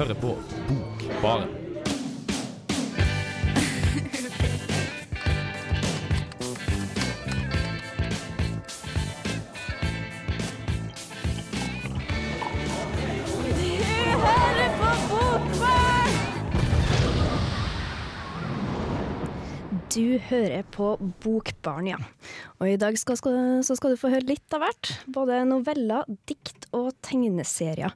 hører 0.00 0.16
på 0.16 0.30
Bokbaren. 0.68 1.50
Du 19.90 20.16
hører 20.30 20.62
på 20.70 20.94
Bokbarn, 21.20 21.88
ja. 21.90 21.98
Og 22.60 22.70
i 22.70 22.78
dag 22.80 22.96
skal, 22.96 23.18
skal, 23.18 23.36
så 23.66 23.76
skal 23.76 23.92
du 23.92 24.00
få 24.00 24.08
høre 24.14 24.24
litt 24.30 24.56
av 24.56 24.64
hvert. 24.64 24.94
Både 25.12 25.42
noveller, 25.50 26.08
dikt 26.30 26.70
og 26.72 26.94
tegneserier. 27.04 27.92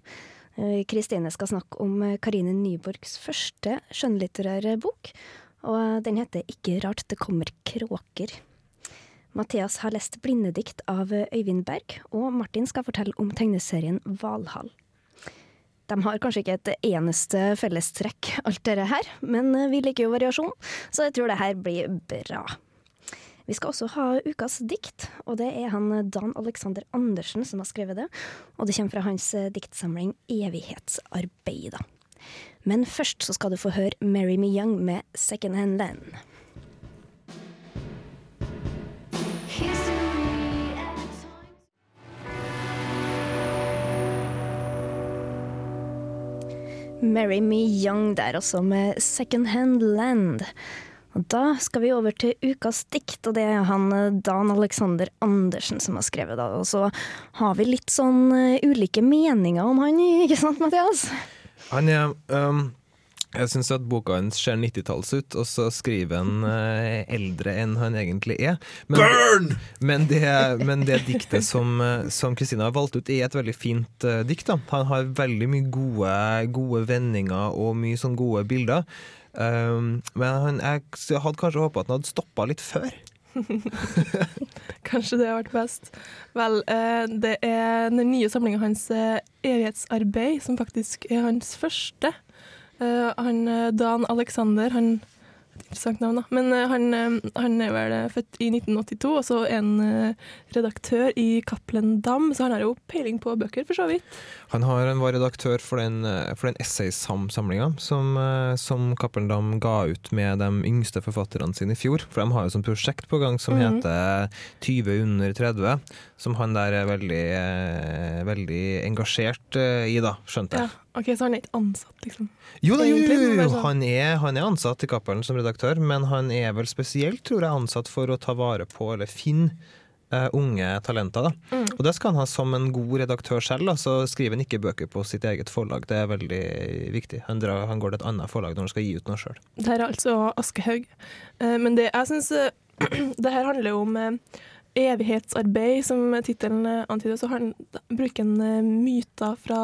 Eh, 0.56 0.84
Kristine 0.86 1.32
skal 1.34 1.50
snakke 1.50 1.80
om 1.82 1.96
eh, 2.02 2.18
Karine 2.22 2.54
Nyborgs 2.54 3.16
første 3.22 3.80
skjønnlitterære 3.90 4.76
bok. 4.82 5.10
Og 5.64 6.04
den 6.04 6.20
heter 6.20 6.44
'Ikke 6.44 6.80
rart 6.84 7.08
det 7.08 7.18
kommer 7.18 7.48
kråker'. 7.64 8.40
Mathias 9.34 9.78
har 9.82 9.90
lest 9.90 10.22
blindedikt 10.22 10.80
av 10.86 11.10
Øyvind 11.10 11.64
Berg, 11.64 11.98
og 12.12 12.32
Martin 12.32 12.66
skal 12.66 12.84
fortelle 12.84 13.12
om 13.18 13.30
tegneserien 13.30 13.98
Valhall. 14.06 14.70
De 15.90 16.02
har 16.02 16.18
kanskje 16.18 16.44
ikke 16.44 16.54
et 16.54 16.76
eneste 16.94 17.56
fellestrekk, 17.58 18.40
alt 18.46 18.62
dette 18.62 18.86
her, 18.86 19.02
men 19.20 19.50
vi 19.72 19.80
liker 19.80 20.06
jo 20.06 20.14
variasjon, 20.14 20.52
så 20.90 21.08
jeg 21.08 21.14
tror 21.14 21.28
det 21.28 21.38
her 21.38 21.54
blir 21.54 22.00
bra. 22.08 22.44
Vi 23.44 23.52
skal 23.52 23.74
også 23.74 23.90
ha 23.92 24.04
ukas 24.24 24.62
dikt, 24.64 25.10
og 25.28 25.36
det 25.36 25.50
er 25.52 25.68
han 25.74 25.90
Dan 26.08 26.32
Alexander 26.40 26.86
Andersen 26.96 27.44
som 27.44 27.60
har 27.60 27.68
skrevet 27.68 27.98
det. 27.98 28.06
Og 28.56 28.66
det 28.66 28.76
kommer 28.76 28.94
fra 28.96 29.04
hans 29.04 29.34
diktsamling 29.52 30.14
'Evighetsarbeida'. 30.28 31.84
Men 32.64 32.86
først 32.86 33.22
så 33.22 33.34
skal 33.36 33.50
du 33.50 33.56
få 33.56 33.74
høre 33.76 33.92
'Marry 34.00 34.36
Me 34.36 34.48
Young 34.48 34.80
med 34.80 35.02
Second 35.14 35.56
Hand 35.56 35.76
Land. 35.76 36.16
Marry 47.02 47.40
Me 47.40 47.66
Young 47.68 48.16
der 48.16 48.36
også, 48.36 48.62
med 48.62 48.94
Second 49.00 49.46
Hand 49.46 49.82
Land. 49.82 50.40
Og 51.14 51.26
da 51.30 51.54
skal 51.62 51.84
vi 51.84 51.92
over 51.94 52.14
til 52.18 52.34
ukas 52.42 52.84
dikt, 52.90 53.20
og 53.28 53.36
det 53.38 53.46
er 53.46 53.66
han 53.68 53.90
Dan 54.26 54.50
Alexander 54.54 55.10
Andersen 55.24 55.82
som 55.82 55.98
har 55.98 56.06
skrevet 56.06 56.40
det. 56.40 56.46
Og 56.58 56.66
så 56.66 56.88
har 57.38 57.58
vi 57.58 57.68
litt 57.70 57.90
sånn 57.92 58.26
uh, 58.34 58.62
ulike 58.66 59.04
meninger 59.04 59.62
om 59.62 59.82
han, 59.84 60.00
ikke 60.26 60.40
sant 60.40 60.62
Mathias? 60.62 61.06
Han 61.70 61.88
er 61.88 62.10
um, 62.34 62.66
Jeg 63.34 63.50
syns 63.50 63.70
at 63.74 63.86
boka 63.90 64.18
hans 64.18 64.36
ser 64.42 64.58
90-talls 64.58 65.14
ut, 65.14 65.38
og 65.38 65.46
så 65.48 65.70
skriver 65.74 66.18
han 66.18 66.42
uh, 66.42 67.06
eldre 67.06 67.54
enn 67.62 67.78
han 67.78 67.94
egentlig 67.98 68.40
er. 68.42 68.58
Men, 68.90 69.00
Burn! 69.00 69.50
Men 69.86 70.10
det, 70.10 70.26
men 70.66 70.82
det 70.86 71.04
diktet 71.06 71.46
som 71.46 71.78
som 72.10 72.34
Kristina 72.34 72.66
har 72.68 72.74
valgt 72.74 72.98
ut, 72.98 73.06
er 73.06 73.28
et 73.28 73.38
veldig 73.38 73.54
fint 73.54 74.06
uh, 74.06 74.24
dikt. 74.26 74.50
Da. 74.50 74.58
Han 74.74 74.90
har 74.90 75.12
veldig 75.14 75.54
mye 75.54 75.70
gode, 75.70 76.14
gode 76.58 76.88
vendinger 76.90 77.54
og 77.54 77.78
mye 77.78 78.02
sånn 78.02 78.18
gode 78.18 78.42
bilder. 78.50 78.82
Um, 79.34 79.98
men 80.14 80.40
han, 80.44 80.60
jeg 80.62 81.20
hadde 81.22 81.40
kanskje 81.40 81.64
håpa 81.64 81.82
at 81.82 81.90
han 81.90 81.98
hadde 81.98 82.12
stoppa 82.12 82.46
litt 82.46 82.62
før. 82.62 82.92
Kanskje 84.88 85.18
det 85.18 85.26
har 85.26 85.40
vært 85.40 85.54
best. 85.54 85.90
Vel, 86.38 86.60
eh, 86.70 87.06
det 87.10 87.36
er 87.42 87.90
den 87.90 88.12
nye 88.12 88.28
samlinga 88.30 88.60
hans, 88.62 88.86
eh, 88.94 89.18
'Evighetsarbeid', 89.42 90.42
som 90.42 90.58
faktisk 90.58 91.06
er 91.10 91.24
hans 91.26 91.56
første. 91.58 92.12
Eh, 92.80 93.10
han 93.18 93.76
Dan 93.76 94.06
Alexander, 94.08 94.70
han 94.70 95.00
Interessant 95.74 96.00
navn, 96.00 96.20
da. 96.20 96.22
Men 96.30 96.52
eh, 96.54 96.68
han, 96.70 96.84
eh, 96.94 97.30
han 97.34 97.56
er 97.64 97.72
vel 97.74 97.92
eh, 97.96 98.04
født 98.14 98.38
i 98.38 98.46
1982, 98.54 99.10
og 99.18 99.24
så 99.26 99.40
en 99.50 99.72
redaktør 100.54 101.10
i 101.18 101.40
Cappelen 101.46 101.96
Dam, 102.04 102.28
så 102.34 102.46
han 102.46 102.54
har 102.54 102.62
jo 102.62 102.76
peiling 102.90 103.18
på 103.22 103.34
bøker, 103.40 103.66
for 103.66 103.74
så 103.74 103.88
vidt. 103.90 104.06
Han 104.54 104.62
har, 104.62 104.86
han 104.86 105.02
var 105.02 105.16
redaktør 105.16 105.58
for 105.62 105.82
den, 105.82 106.04
for 106.38 106.46
den 106.50 106.58
essaysamlinga 106.62 107.72
som, 107.82 108.14
som 108.60 108.92
Cappelen 109.00 109.26
Dam 109.32 109.56
ga 109.62 109.88
ut 109.90 110.12
med 110.14 110.38
de 110.44 110.50
yngste 110.70 111.02
forfatterne 111.02 111.56
sine 111.58 111.74
i 111.74 111.78
fjor. 111.80 112.04
For 112.06 112.22
de 112.22 112.36
har 112.36 112.46
jo 112.46 112.54
et 112.60 112.68
prosjekt 112.70 113.10
på 113.10 113.18
gang 113.22 113.40
som 113.42 113.54
Mhm. 113.58 113.80
heter 113.80 114.30
20 114.62 115.02
under 115.02 115.34
30, 115.34 115.80
som 116.24 116.34
han 116.40 116.56
der 116.56 116.72
er 116.80 116.88
veldig, 116.88 117.20
eh, 117.36 118.22
veldig 118.26 118.62
engasjert 118.88 119.58
eh, 119.60 119.84
i, 119.92 119.98
da, 120.04 120.14
skjønte 120.30 120.58
jeg. 120.62 120.72
Ja. 120.72 120.80
OK, 121.00 121.12
så 121.18 121.26
han 121.26 121.36
er 121.36 121.42
ikke 121.44 121.58
ansatt, 121.58 121.94
liksom. 122.06 122.28
Jo 122.64 122.76
da, 122.80 122.84
jo, 122.88 122.96
jo, 123.02 123.14
jo. 123.34 123.46
sånn- 123.50 123.62
Han, 123.66 123.80
er, 123.84 124.16
han 124.22 124.36
er 124.40 124.48
ansatt 124.48 124.84
i 124.86 124.90
Cappelen 124.90 125.24
som 125.26 125.36
redaktør, 125.36 125.76
men 125.82 126.06
han 126.10 126.30
er 126.32 126.52
vel 126.56 126.68
spesielt, 126.70 127.22
tror 127.26 127.42
jeg, 127.44 127.50
ansatt 127.64 127.90
for 127.90 128.08
å 128.14 128.18
ta 128.20 128.32
vare 128.38 128.64
på 128.70 128.92
eller 128.94 129.10
finne 129.10 129.50
eh, 130.14 130.28
unge 130.38 130.68
talenter. 130.86 131.26
Da. 131.26 131.32
Mm. 131.50 131.66
Og 131.74 131.82
det 131.88 131.94
skal 131.96 132.12
han 132.14 132.20
ha 132.22 132.26
som 132.30 132.54
en 132.54 132.68
god 132.72 132.94
redaktør 133.02 133.42
selv, 133.42 133.66
da, 133.66 133.74
så 133.80 133.96
skriver 134.06 134.38
han 134.38 134.44
ikke 134.46 134.62
bøker 134.62 134.86
på 134.92 135.02
sitt 135.08 135.26
eget 135.26 135.50
forlag. 135.50 135.88
Det 135.90 135.98
er 135.98 136.06
veldig 136.12 136.42
viktig. 136.94 137.24
Han, 137.26 137.42
drar, 137.42 137.66
han 137.66 137.82
går 137.82 137.96
til 137.96 138.00
et 138.04 138.08
annet 138.12 138.30
forlag 138.30 138.54
når 138.54 138.68
han 138.68 138.74
skal 138.76 138.86
gi 138.86 138.94
ut 139.00 139.10
noe 139.10 139.18
sjøl. 139.20 139.40
Det 139.58 139.66
her 139.72 139.80
er 139.82 139.88
altså 139.90 140.16
Aschehoug. 140.38 140.86
Eh, 141.42 141.56
Men 141.58 141.74
det 141.80 141.90
jeg 141.90 142.12
syns 142.14 142.30
Det 143.24 143.30
her 143.30 143.44
handler 143.50 143.70
jo 143.74 143.82
om 143.84 143.96
eh, 143.98 144.40
evighetsarbeid, 144.74 145.84
som 145.86 146.22
tittelen 146.24 146.66
eh, 146.66 146.84
antyder. 146.88 147.16
Så 147.16 147.26
han 147.26 147.54
bruker 147.88 148.24
en 148.24 148.40
eh, 148.40 148.62
myter 148.62 149.36
fra 149.40 149.60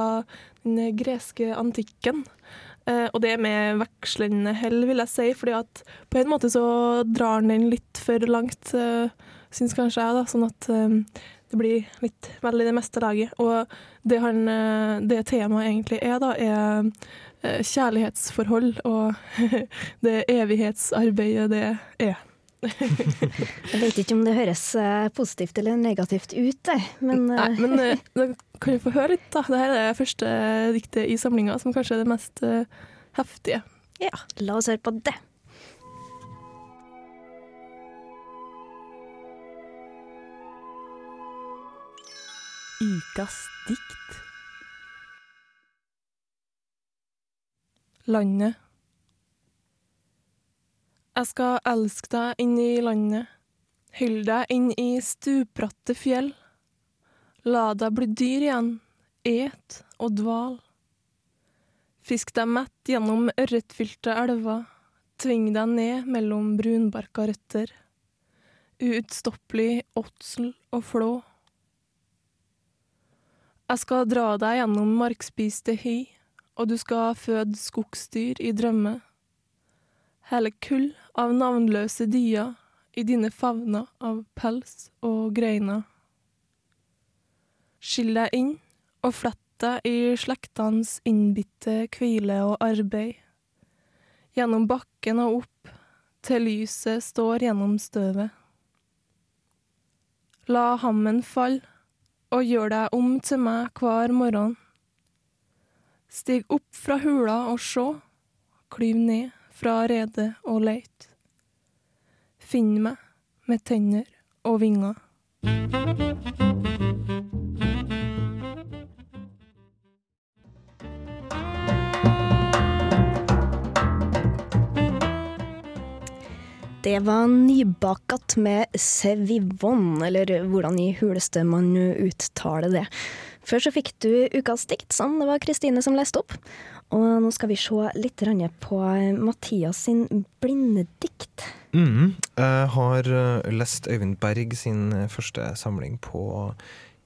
den 0.63 0.79
eh, 0.79 0.95
greske 0.95 1.55
antikken. 1.57 2.25
Og 2.91 3.21
det 3.23 3.37
med 3.39 3.77
vekslende 3.79 4.51
hell, 4.57 4.81
vil 4.89 4.99
jeg 4.99 5.11
si, 5.13 5.27
fordi 5.39 5.53
at 5.55 5.83
på 6.11 6.19
en 6.19 6.31
måte 6.33 6.49
så 6.51 6.63
drar 7.07 7.37
han 7.37 7.53
den 7.53 7.69
litt 7.71 8.01
for 8.03 8.25
langt, 8.27 8.73
syns 9.55 9.77
kanskje 9.79 10.03
jeg, 10.03 10.17
da. 10.17 10.25
Sånn 10.27 10.47
at 10.49 10.67
det 10.67 11.61
blir 11.61 11.87
litt 12.03 12.31
vel 12.43 12.65
i 12.65 12.67
det 12.67 12.73
meste 12.75 13.05
laget. 13.05 13.37
Og 13.39 13.71
det, 14.03 14.19
han, 14.25 14.43
det 15.07 15.21
temaet 15.31 15.69
egentlig 15.69 16.01
er, 16.03 16.17
da, 16.25 16.33
er 16.35 17.63
kjærlighetsforhold 17.69 18.83
og 18.91 19.15
det 20.09 20.17
evighetsarbeidet 20.41 21.47
det 21.53 21.65
er. 22.09 22.19
Jeg 22.61 23.81
vet 23.81 23.99
ikke 24.03 24.17
om 24.19 24.25
det 24.27 24.37
høres 24.37 24.63
eh, 24.77 25.09
positivt 25.17 25.59
eller 25.63 25.79
negativt 25.81 26.35
ut, 26.37 26.59
det. 26.69 26.77
Men, 27.01 27.25
Nei, 27.31 27.47
eh, 27.55 27.63
men 27.63 27.81
eh, 27.81 28.03
da 28.19 28.29
kan 28.61 28.77
vi 28.77 28.83
få 28.85 28.93
høre 28.97 29.15
litt, 29.15 29.27
da. 29.33 29.45
Dette 29.49 29.65
er 29.65 29.75
det 29.79 29.99
første 30.01 30.35
diktet 30.77 31.09
i 31.09 31.17
samlinga, 31.21 31.57
som 31.63 31.75
kanskje 31.77 31.97
er 31.97 32.05
det 32.05 32.13
mest 32.13 32.45
heftige. 33.17 33.65
ja, 34.03 34.25
la 34.45 34.61
oss 34.61 34.69
høre 34.69 34.83
på 34.85 34.95
det. 35.01 35.17
Ukas 42.81 43.45
dikt. 43.69 44.21
Landet. 48.09 48.70
Jeg 51.21 51.29
skal 51.35 51.59
elske 51.69 52.09
deg 52.15 52.39
inn 52.41 52.55
i 52.57 52.79
landet, 52.81 53.27
hylle 53.99 54.23
deg 54.25 54.53
inn 54.55 54.71
i 54.81 55.03
stupbratte 55.05 55.93
fjell. 55.93 56.31
La 57.45 57.75
deg 57.77 57.93
bli 57.93 58.07
dyr 58.17 58.47
igjen, 58.47 58.71
et 59.29 59.77
og 60.01 60.15
dval. 60.17 60.55
Fisk 62.01 62.33
deg 62.39 62.49
mett 62.49 62.89
gjennom 62.89 63.29
ørretfylte 63.35 64.15
elver, 64.23 64.63
tving 65.21 65.51
deg 65.59 65.75
ned 65.75 66.09
mellom 66.09 66.55
brunbarka 66.57 67.29
røtter. 67.29 67.69
Uutstoppelig 68.81 69.83
åtsel 70.01 70.55
og 70.73 70.87
flå. 70.95 71.11
Jeg 73.69 73.85
skal 73.85 74.09
dra 74.09 74.27
deg 74.41 74.63
gjennom 74.63 74.97
markspiste 75.05 75.77
hy, 75.85 75.99
og 76.57 76.73
du 76.73 76.79
skal 76.81 77.13
føde 77.13 77.61
skogsdyr 77.61 78.41
i 78.41 78.57
drømme. 78.57 79.03
Hele 80.31 80.53
kull 80.63 80.93
av 81.19 81.33
navnløse 81.35 82.05
dier 82.07 82.53
i 82.95 83.03
dine 83.03 83.33
favner 83.35 83.89
av 83.99 84.21
pels 84.39 84.85
og 85.03 85.33
greiner. 85.35 85.81
Skill 87.83 88.13
deg 88.15 88.37
inn 88.39 88.53
og 89.03 89.17
flett 89.19 89.41
deg 89.59 89.89
i 89.91 90.13
slektenes 90.15 91.01
innbitte 91.11 91.89
hvile 91.97 92.37
og 92.47 92.63
arbeid. 92.63 93.17
Gjennom 94.39 94.69
bakken 94.71 95.19
og 95.25 95.41
opp, 95.41 95.73
til 96.23 96.47
lyset 96.47 97.03
står 97.03 97.49
gjennom 97.49 97.75
støvet. 97.83 98.31
La 100.47 100.77
hammen 100.79 101.25
falle 101.27 101.67
og 102.31 102.47
gjør 102.47 102.71
deg 102.77 102.95
om 102.95 103.19
til 103.19 103.43
meg 103.49 103.83
hver 103.83 104.15
morgen. 104.15 104.55
Stig 106.07 106.47
opp 106.47 106.71
fra 106.71 107.03
hula 107.03 107.41
og 107.51 107.59
sjå, 107.59 107.89
klyv 108.71 109.05
ned 109.11 109.40
fra 109.61 109.85
rede 109.89 110.33
og 110.49 110.63
leit. 110.65 111.11
Finn 112.41 112.79
meg 112.81 112.97
med 113.51 113.61
tenner 113.69 114.07
og 114.49 114.61
vinger. 114.63 114.97
Det 126.81 126.97
var 127.05 127.27
nybakat 127.29 128.39
med 128.41 128.73
Sevivon, 128.81 130.01
eller 130.03 130.47
hvordan 130.49 130.79
i 130.81 130.95
huleste 130.97 131.45
man 131.45 131.75
uttaler 131.77 132.73
det. 132.73 132.87
Før 133.45 133.67
så 133.67 133.73
fikk 133.75 133.93
du 134.01 134.13
ukas 134.33 134.65
dikt, 134.71 134.89
som 134.97 135.19
det 135.21 135.29
var 135.29 135.43
Kristine 135.45 135.85
som 135.85 135.99
leste 135.99 136.23
opp. 136.23 136.33
Og 136.91 137.07
nå 137.23 137.31
skal 137.35 137.53
vi 137.53 137.59
se 137.61 137.91
litt 137.99 138.23
på 138.65 138.79
Mathias 139.23 139.85
sin 139.87 140.25
blindedikt. 140.43 141.45
Mm, 141.71 142.17
jeg 142.35 142.71
har 142.75 143.07
eh, 143.07 143.51
lest 143.55 143.87
Øyvind 143.87 144.19
Berg 144.19 144.57
sin 144.59 144.91
første 145.09 145.53
samling 145.55 146.01
på 146.03 146.51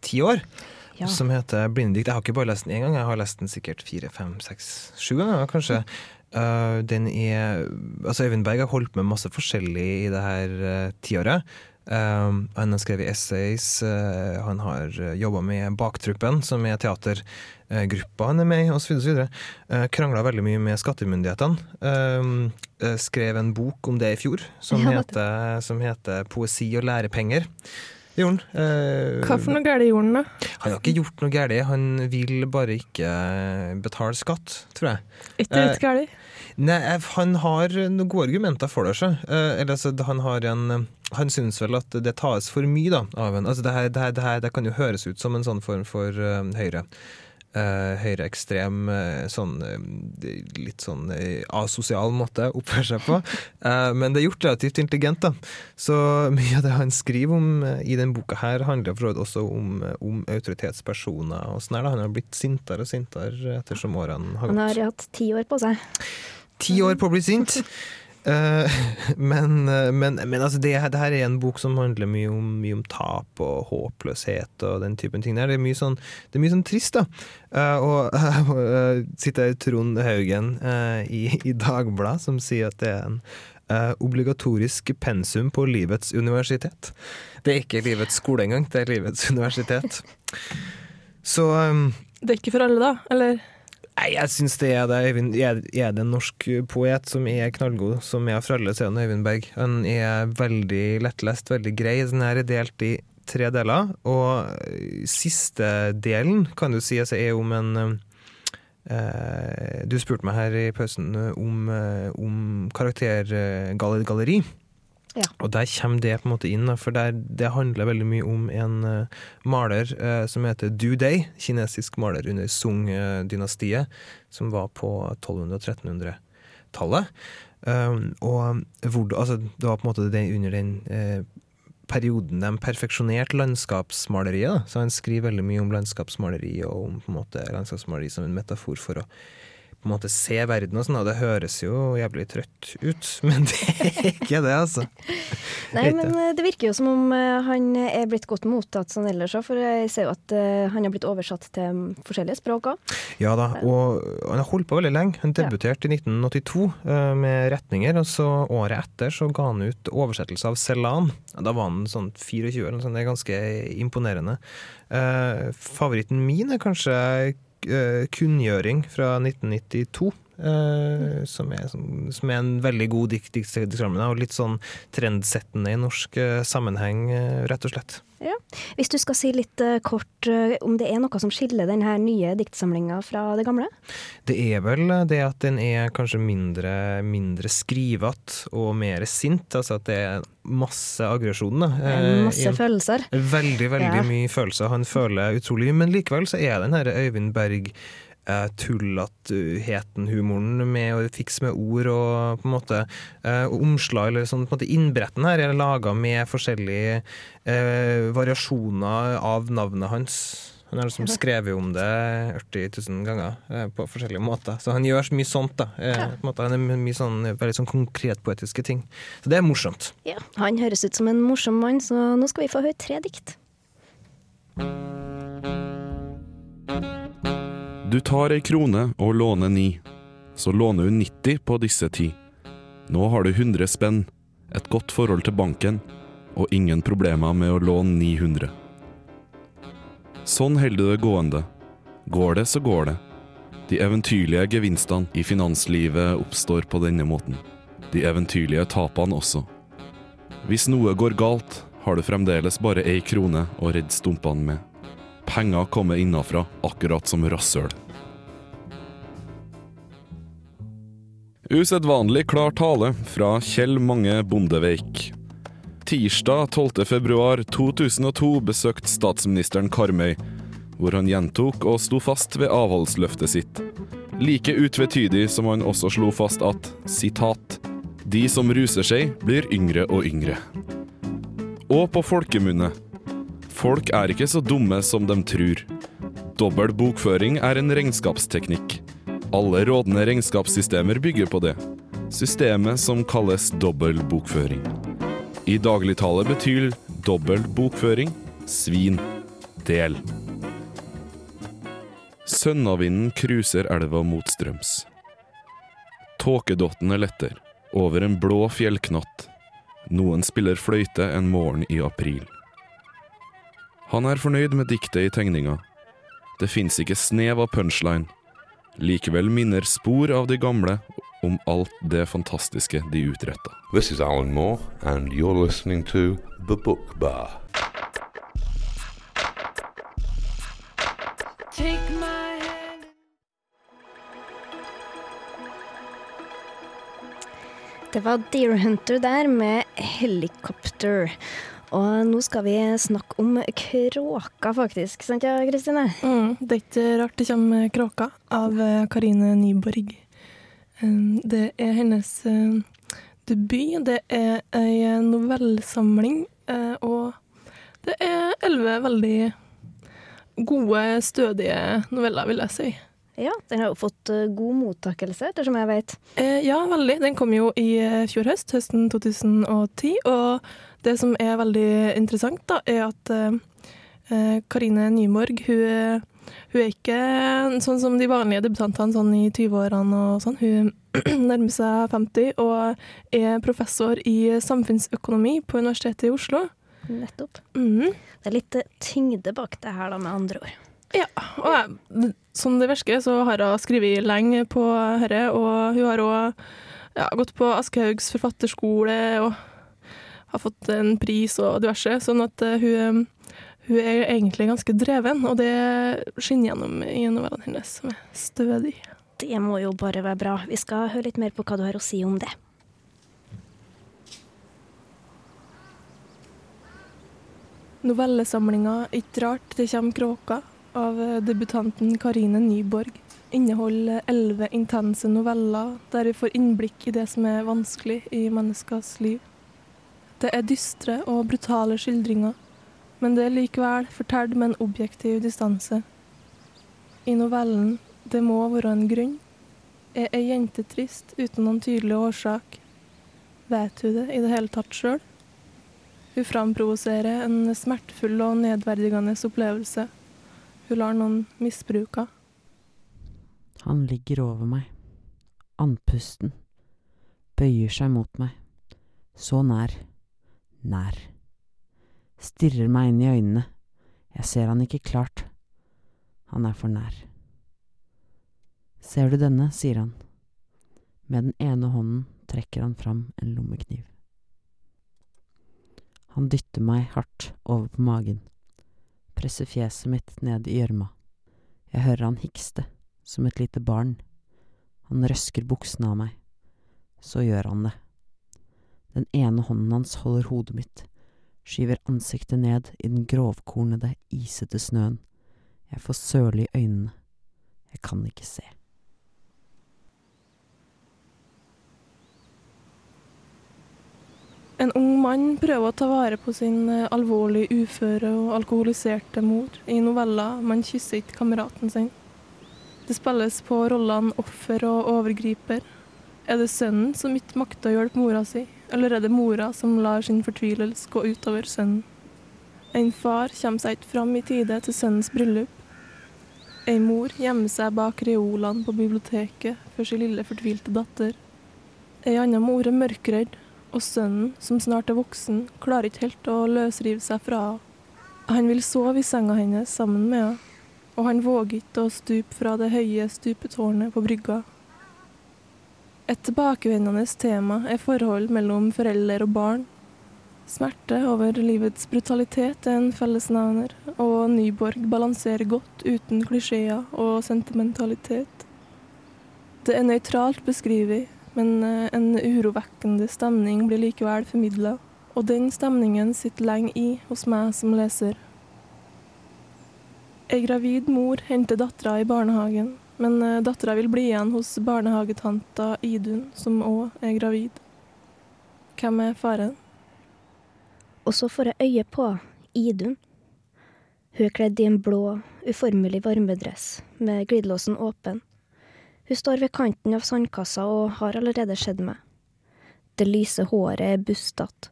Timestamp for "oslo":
386.14-386.44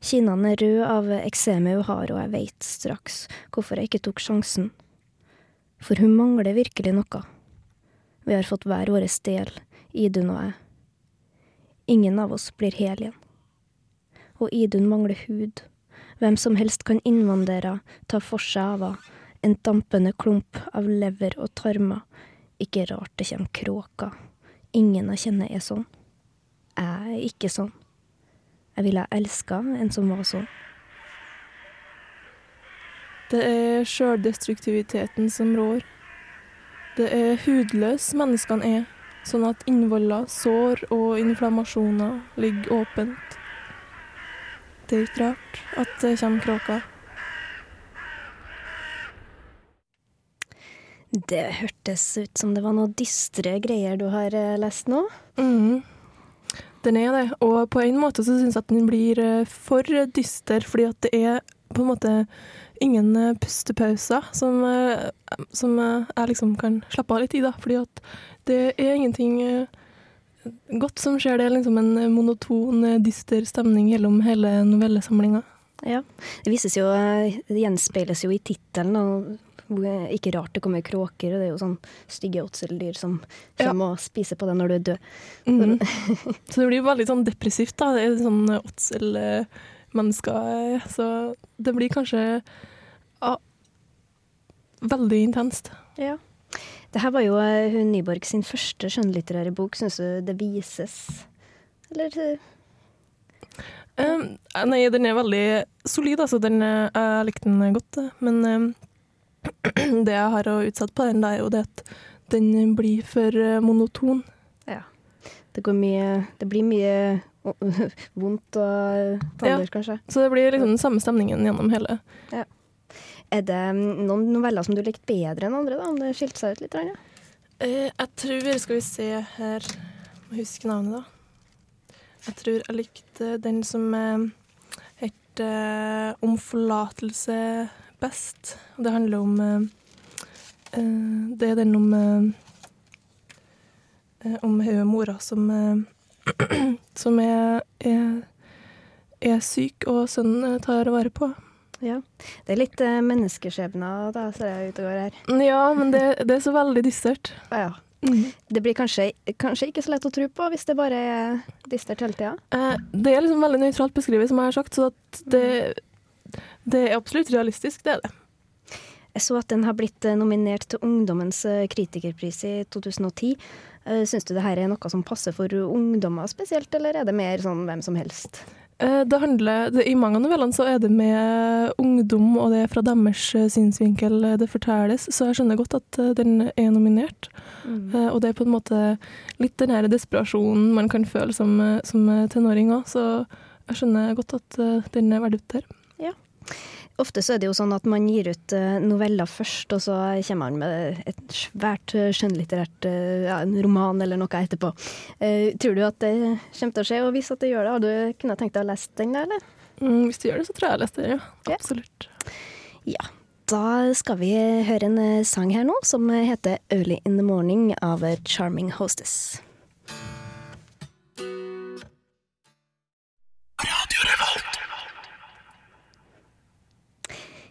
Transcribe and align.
Kinnene 0.00 0.54
er 0.54 0.62
røde 0.62 0.86
av 0.88 1.10
eksemet 1.20 1.76
hun 1.76 1.86
har, 1.86 2.10
og 2.10 2.18
jeg 2.18 2.32
veit 2.32 2.64
straks 2.66 3.16
hvorfor 3.52 3.78
jeg 3.78 3.90
ikke 3.90 4.02
tok 4.08 4.22
sjansen. 4.24 4.70
For 5.80 6.00
hun 6.00 6.16
mangler 6.16 6.56
virkelig 6.56 6.94
noe. 6.96 7.20
Vi 8.24 8.34
har 8.34 8.42
fått 8.46 8.66
hver 8.68 8.90
vår 8.92 9.06
del, 9.24 9.50
Idun 9.92 10.30
og 10.30 10.42
jeg. 10.42 10.52
Ingen 11.90 12.18
av 12.22 12.32
oss 12.32 12.50
blir 12.56 12.76
hel 12.76 13.00
igjen. 13.02 13.16
Og 14.38 14.52
Idun 14.54 14.88
mangler 14.88 15.18
hud. 15.26 15.62
Hvem 16.20 16.36
som 16.36 16.56
helst 16.56 16.84
kan 16.84 17.00
innvandrere 17.04 17.80
ta 18.06 18.20
for 18.20 18.38
seg 18.38 18.76
av 18.76 18.84
henne. 18.90 19.16
En 19.42 19.54
dampende 19.64 20.10
klump 20.12 20.58
av 20.76 20.84
lever 20.84 21.32
og 21.40 21.48
tarmer. 21.56 22.02
Ikke 22.60 22.82
rart 22.90 23.14
det 23.16 23.30
kommer 23.30 23.48
kråker. 23.56 24.10
Ingen 24.76 25.08
jeg 25.14 25.22
kjenner 25.22 25.48
er 25.48 25.62
sånn. 25.64 25.86
Jeg 26.76 27.14
er 27.14 27.22
ikke 27.24 27.48
sånn. 27.48 27.70
Jeg 28.76 28.84
ville 28.84 29.06
ha 29.06 29.08
elska 29.16 29.62
en 29.80 29.88
som 29.90 30.12
var 30.12 30.20
sånn. 30.28 30.44
Det 33.32 33.40
er 33.46 33.88
sjøldestruktiviteten 33.88 35.32
som 35.32 35.54
rår. 35.56 35.86
Det 37.00 37.06
er 37.16 37.38
hudløs 37.46 38.10
menneskene 38.12 38.66
er, 38.68 38.82
sånn 39.24 39.46
at 39.48 39.62
innvoller, 39.70 40.26
sår 40.28 40.82
og 40.92 41.14
inflammasjoner 41.16 42.18
ligger 42.36 42.82
åpent. 42.82 43.36
Det 44.90 44.98
er 44.98 45.06
ikke 45.06 45.22
rart 45.22 45.60
at 45.80 45.94
det 46.02 46.10
kommer 46.20 46.44
kråker. 46.44 46.82
Det 51.32 51.46
hørtes 51.62 52.04
ut 52.20 52.42
som 52.42 52.52
det 52.52 52.66
var 52.68 52.76
noen 52.76 52.92
dystre 53.00 53.56
greier 53.64 53.96
du 53.96 54.10
har 54.12 54.36
eh, 54.36 54.58
lest 54.60 54.92
nå. 54.92 55.06
Mm. 55.40 55.80
Den 56.84 57.00
er 57.00 57.16
det, 57.16 57.26
og 57.40 57.62
på 57.72 57.80
en 57.86 57.96
måte 58.02 58.26
så 58.28 58.36
syns 58.36 58.60
jeg 58.60 58.66
at 58.66 58.74
den 58.76 58.84
blir 58.90 59.24
eh, 59.24 59.48
for 59.48 59.88
dyster, 60.12 60.68
fordi 60.68 60.90
at 60.92 61.00
det 61.08 61.16
er 61.16 61.40
på 61.72 61.80
en 61.80 61.94
måte 61.94 62.14
ingen 62.80 63.16
eh, 63.16 63.34
pustepauser 63.34 64.24
som, 64.32 64.64
eh, 64.64 65.10
som 65.52 65.78
eh, 65.78 66.02
jeg 66.16 66.28
liksom 66.32 66.56
kan 66.56 66.84
slappe 66.88 67.14
av 67.14 67.20
litt 67.24 67.34
i, 67.36 67.40
da. 67.44 67.52
Fordi 67.60 67.76
at 67.82 68.00
det 68.48 68.72
er 68.80 68.94
ingenting 68.96 69.66
godt 70.80 70.98
som 70.98 71.18
skjer. 71.20 71.38
Det 71.38 71.44
er 71.46 71.50
liksom 71.58 71.78
en 71.78 72.12
monoton, 72.14 73.02
dyster 73.04 73.44
stemning 73.48 73.88
gjennom 73.92 74.20
hele 74.24 74.64
novellesamlinga. 74.64 75.42
Ja. 75.86 76.02
Det 76.44 76.50
vises 76.52 76.76
jo, 76.76 76.84
det 77.48 77.60
gjenspeiles 77.60 78.24
jo 78.24 78.30
i 78.32 78.38
tittelen. 78.42 79.38
Ikke 80.10 80.32
rart 80.34 80.52
det 80.56 80.62
kommer 80.64 80.82
kråker. 80.84 81.30
Det 81.36 81.44
er 81.46 81.50
jo 81.52 81.58
sånn 81.60 81.78
stygge 82.10 82.42
åtseldyr 82.48 82.94
som 82.96 83.12
Ja. 83.60 83.66
kommer 83.68 83.86
og 83.94 84.00
spiser 84.02 84.36
på 84.40 84.46
deg 84.48 84.56
når 84.58 84.66
du 84.68 84.74
er 84.74 84.86
død. 84.88 84.98
Mm. 85.46 85.78
så 86.50 86.56
det 86.56 86.70
blir 86.72 86.88
veldig 86.88 87.06
sånn 87.12 87.26
depressivt, 87.28 87.76
da. 87.76 87.86
Det 87.94 88.00
er 88.08 88.24
sånn 88.24 88.44
åtsel-mennesker. 88.56 90.34
Så 90.96 91.04
det 91.60 91.72
blir 91.76 91.90
kanskje 91.92 92.20
ja, 92.40 92.42
veldig 94.80 95.22
intenst. 95.28 95.70
Ja. 96.00 96.16
Det 96.90 97.02
her 97.04 97.12
var 97.14 97.22
jo 97.22 97.36
eh, 97.38 97.70
hun 97.70 97.92
Nyborg 97.92 98.26
sin 98.26 98.42
første 98.46 98.90
skjønnlitterære 98.90 99.52
bok. 99.54 99.78
Syns 99.78 100.00
du 100.00 100.20
det 100.26 100.38
vises? 100.40 100.96
Eller 101.90 102.38
Um, 104.00 104.38
nei, 104.70 104.86
den 104.88 105.04
er 105.04 105.12
veldig 105.12 105.44
solid, 105.84 106.22
altså. 106.22 106.38
Den, 106.40 106.62
eh, 106.64 106.86
jeg 106.94 107.26
likte 107.28 107.50
den 107.50 107.74
godt, 107.74 107.98
men 108.24 108.38
um, 108.46 108.68
det 110.06 110.14
jeg 110.14 110.30
har 110.32 110.48
å 110.48 110.54
utsette 110.64 110.94
på 110.96 111.04
den, 111.10 111.20
det 111.20 111.32
er 111.34 111.42
jo 111.42 111.50
det 111.52 111.66
at 111.66 111.82
den 112.32 112.72
blir 112.78 113.02
for 113.04 113.36
monoton. 113.60 114.22
monoton. 114.70 114.80
det 115.52 115.64
går 115.66 115.76
mye 115.76 116.06
Det 116.38 116.48
blir 116.48 116.64
mye 116.64 117.20
vondt 118.22 118.56
og 118.56 119.20
taler, 119.42 119.68
kanskje. 119.74 119.98
Så 120.08 120.24
det 120.24 120.32
blir 120.32 120.52
liksom 120.54 120.72
den 120.74 120.80
samme 120.80 121.00
stemningen 121.02 121.44
gjennom 121.44 121.70
hele. 121.74 121.98
Er 123.30 123.44
det 123.46 123.62
noen 123.76 124.26
noveller 124.34 124.66
som 124.66 124.74
du 124.74 124.82
likte 124.82 125.06
bedre 125.06 125.46
enn 125.46 125.54
andre, 125.54 125.78
da? 125.78 125.88
Om 125.92 125.98
det 126.02 126.14
skilte 126.18 126.42
seg 126.42 126.56
ut 126.56 126.64
litt? 126.64 126.74
Rania? 126.74 126.96
Eh, 127.62 127.86
jeg 127.86 128.08
tror 128.16 128.58
Skal 128.58 128.78
vi 128.78 128.84
se 128.84 129.08
her 129.36 129.66
Må 130.28 130.38
huske 130.38 130.68
navnet, 130.70 130.98
da. 130.98 131.96
Jeg 132.26 132.36
tror 132.40 132.56
jeg 132.58 132.76
likte 132.76 133.28
den 133.42 133.62
som 133.64 133.94
eh, 133.94 134.24
het 135.02 135.42
eh, 135.44 136.10
Om 136.26 136.34
forlatelse 136.40 137.36
best. 138.00 138.56
Og 138.76 138.84
Det 138.84 138.94
handler 138.96 139.18
om 139.18 139.40
eh, 139.40 139.60
eh, 140.80 141.36
Det 141.38 141.50
er 141.52 141.60
den 141.60 141.76
om 141.76 141.94
eh, 141.94 142.32
eh, 144.24 144.38
Om 144.42 144.60
hun 144.60 144.86
mora 144.86 145.18
som 145.18 145.50
eh, 145.50 146.74
Som 147.00 147.18
er, 147.22 147.62
er, 147.80 148.26
er 149.20 149.38
syk, 149.40 149.86
og 149.86 150.08
sønnen 150.10 150.58
tar 150.60 150.90
vare 150.92 151.08
på. 151.14 151.30
Ja. 151.84 152.00
Det 152.46 152.54
er 152.54 152.60
litt 152.60 152.82
uh, 152.84 152.98
menneskeskjebner, 153.04 154.10
da, 154.16 154.26
ser 154.36 154.50
jeg 154.52 154.72
ute 154.72 154.84
og 154.84 154.90
går 154.90 154.98
her. 155.06 155.20
Ja, 155.46 155.62
men 155.76 155.94
det, 155.94 156.04
det 156.28 156.36
er 156.36 156.44
så 156.44 156.52
veldig 156.56 156.84
dystert. 156.86 157.32
Ja. 157.48 157.72
Det 158.48 158.62
blir 158.64 158.74
kanskje, 158.74 159.10
kanskje 159.36 159.68
ikke 159.68 159.82
så 159.84 159.92
lett 159.92 160.06
å 160.08 160.12
tro 160.14 160.24
på 160.32 160.46
hvis 160.52 160.64
det 160.68 160.76
bare 160.78 161.00
er 161.10 161.40
dystert 161.68 162.00
hele 162.00 162.16
tida. 162.16 162.32
Eh, 162.56 162.76
det 162.92 163.12
er 163.12 163.24
liksom 163.24 163.44
veldig 163.44 163.60
nøytralt 163.60 163.96
beskrevet, 163.96 164.30
som 164.30 164.40
jeg 164.40 164.48
har 164.48 164.56
sagt, 164.56 164.78
så 164.78 164.88
det, 165.28 165.44
det 166.64 166.86
er 166.86 166.96
absolutt 166.96 167.32
realistisk, 167.34 167.84
det 167.84 167.98
er 167.98 168.04
det. 168.06 168.12
Jeg 169.10 169.24
så 169.26 169.40
at 169.40 169.50
den 169.52 169.66
har 169.66 169.76
blitt 169.76 170.06
eh, 170.06 170.16
nominert 170.16 170.68
til 170.70 170.80
Ungdommens 170.86 171.42
eh, 171.48 171.66
kritikerpris 171.70 172.40
i 172.48 172.54
2010. 172.72 173.34
Uh, 173.80 174.04
Syns 174.08 174.26
du 174.28 174.34
det 174.36 174.44
her 174.44 174.60
er 174.60 174.68
noe 174.70 174.92
som 174.92 175.04
passer 175.04 175.34
for 175.36 175.50
ungdommer 175.50 176.28
spesielt, 176.30 176.72
eller 176.76 177.00
er 177.00 177.08
det 177.08 177.16
mer 177.16 177.40
sånn 177.42 177.66
hvem 177.68 177.84
som 177.84 177.96
helst? 177.98 178.42
Eh, 178.80 179.00
det 179.04 179.18
handler, 179.20 179.70
det, 179.70 179.84
I 179.88 179.94
mange 179.98 180.16
av 180.16 180.24
novellene 180.24 180.56
så 180.56 180.64
er 180.64 180.78
det 180.80 180.88
med 180.92 181.74
ungdom, 181.80 182.30
og 182.40 182.54
det 182.54 182.62
er 182.64 182.70
fra 182.72 182.82
deres 182.84 183.26
eh, 183.36 183.48
synsvinkel 183.52 184.24
eh, 184.24 184.38
det 184.40 184.48
fortelles, 184.48 185.04
så 185.12 185.28
jeg 185.28 185.40
skjønner 185.40 185.58
godt 185.60 185.76
at 185.76 186.00
den 186.16 186.48
er 186.48 186.70
nominert. 186.72 187.28
Eh, 187.66 188.08
og 188.08 188.22
det 188.22 188.30
er 188.30 188.38
på 188.38 188.46
en 188.48 188.54
måte 188.54 188.80
litt 189.42 189.58
den 189.60 189.74
her 189.74 189.88
desperasjonen 189.90 190.70
man 190.76 190.88
kan 190.92 191.04
føle 191.04 191.36
som, 191.36 191.58
som 191.84 192.08
tenåring 192.32 192.72
òg, 192.72 192.88
så 192.88 193.04
jeg 193.68 193.82
skjønner 193.82 194.16
godt 194.18 194.38
at 194.40 194.60
den 194.96 195.12
er 195.12 195.22
verdt 195.26 195.42
ut 195.42 195.58
der. 195.58 195.68
Ofte 197.00 197.22
så 197.24 197.34
er 197.34 197.40
det 197.40 197.48
jo 197.48 197.56
sånn 197.56 197.72
at 197.72 197.86
man 197.88 198.08
gir 198.10 198.30
ut 198.30 198.54
eh, 198.56 198.78
noveller 198.82 199.28
først, 199.28 199.72
og 199.76 199.82
så 199.84 199.96
kommer 200.26 200.50
man 200.50 200.58
med 200.60 201.00
et 201.08 201.36
svært 201.36 201.94
eh, 201.96 202.10
skjønnlitterært 202.16 202.88
eh, 202.88 203.26
ja, 203.28 203.40
en 203.44 203.56
roman 203.64 204.02
eller 204.04 204.20
noe 204.20 204.40
etterpå. 204.40 204.72
Uh, 205.20 205.50
tror 205.60 205.76
du 205.76 205.82
at 205.86 205.98
det 206.02 206.12
kommer 206.16 206.76
til 206.76 206.82
å 206.82 206.88
skje, 206.90 207.00
og 207.06 207.14
hvis 207.16 207.32
at 207.32 207.42
det 207.42 207.52
gjør 207.52 207.66
det, 207.66 207.72
har 207.74 207.84
du 207.84 208.20
kunnet 208.20 208.42
tenkt 208.42 208.56
deg 208.56 208.66
å 208.66 208.70
lese 208.70 208.94
den, 209.00 209.16
der, 209.16 209.28
eller? 209.28 209.48
Mm, 209.80 210.06
hvis 210.08 210.20
du 210.20 210.28
gjør 210.28 210.40
det, 210.42 210.48
så 210.48 210.56
tror 210.56 210.68
jeg 210.68 210.76
jeg 210.76 210.82
leser 210.84 211.02
det, 211.02 211.12
ja. 211.12 211.20
Okay. 211.40 211.58
Absolutt. 211.58 212.08
Ja. 212.88 213.12
Da 213.50 213.66
skal 213.98 214.20
vi 214.20 214.32
høre 214.68 214.86
en 214.86 214.98
sang 215.26 215.50
her 215.56 215.64
nå 215.66 215.74
som 215.82 216.06
heter 216.12 216.60
'Early 216.70 217.00
In 217.04 217.16
The 217.18 217.26
Morning' 217.26 217.72
av 217.82 218.04
Charming 218.22 218.70
Hostess. 218.78 219.40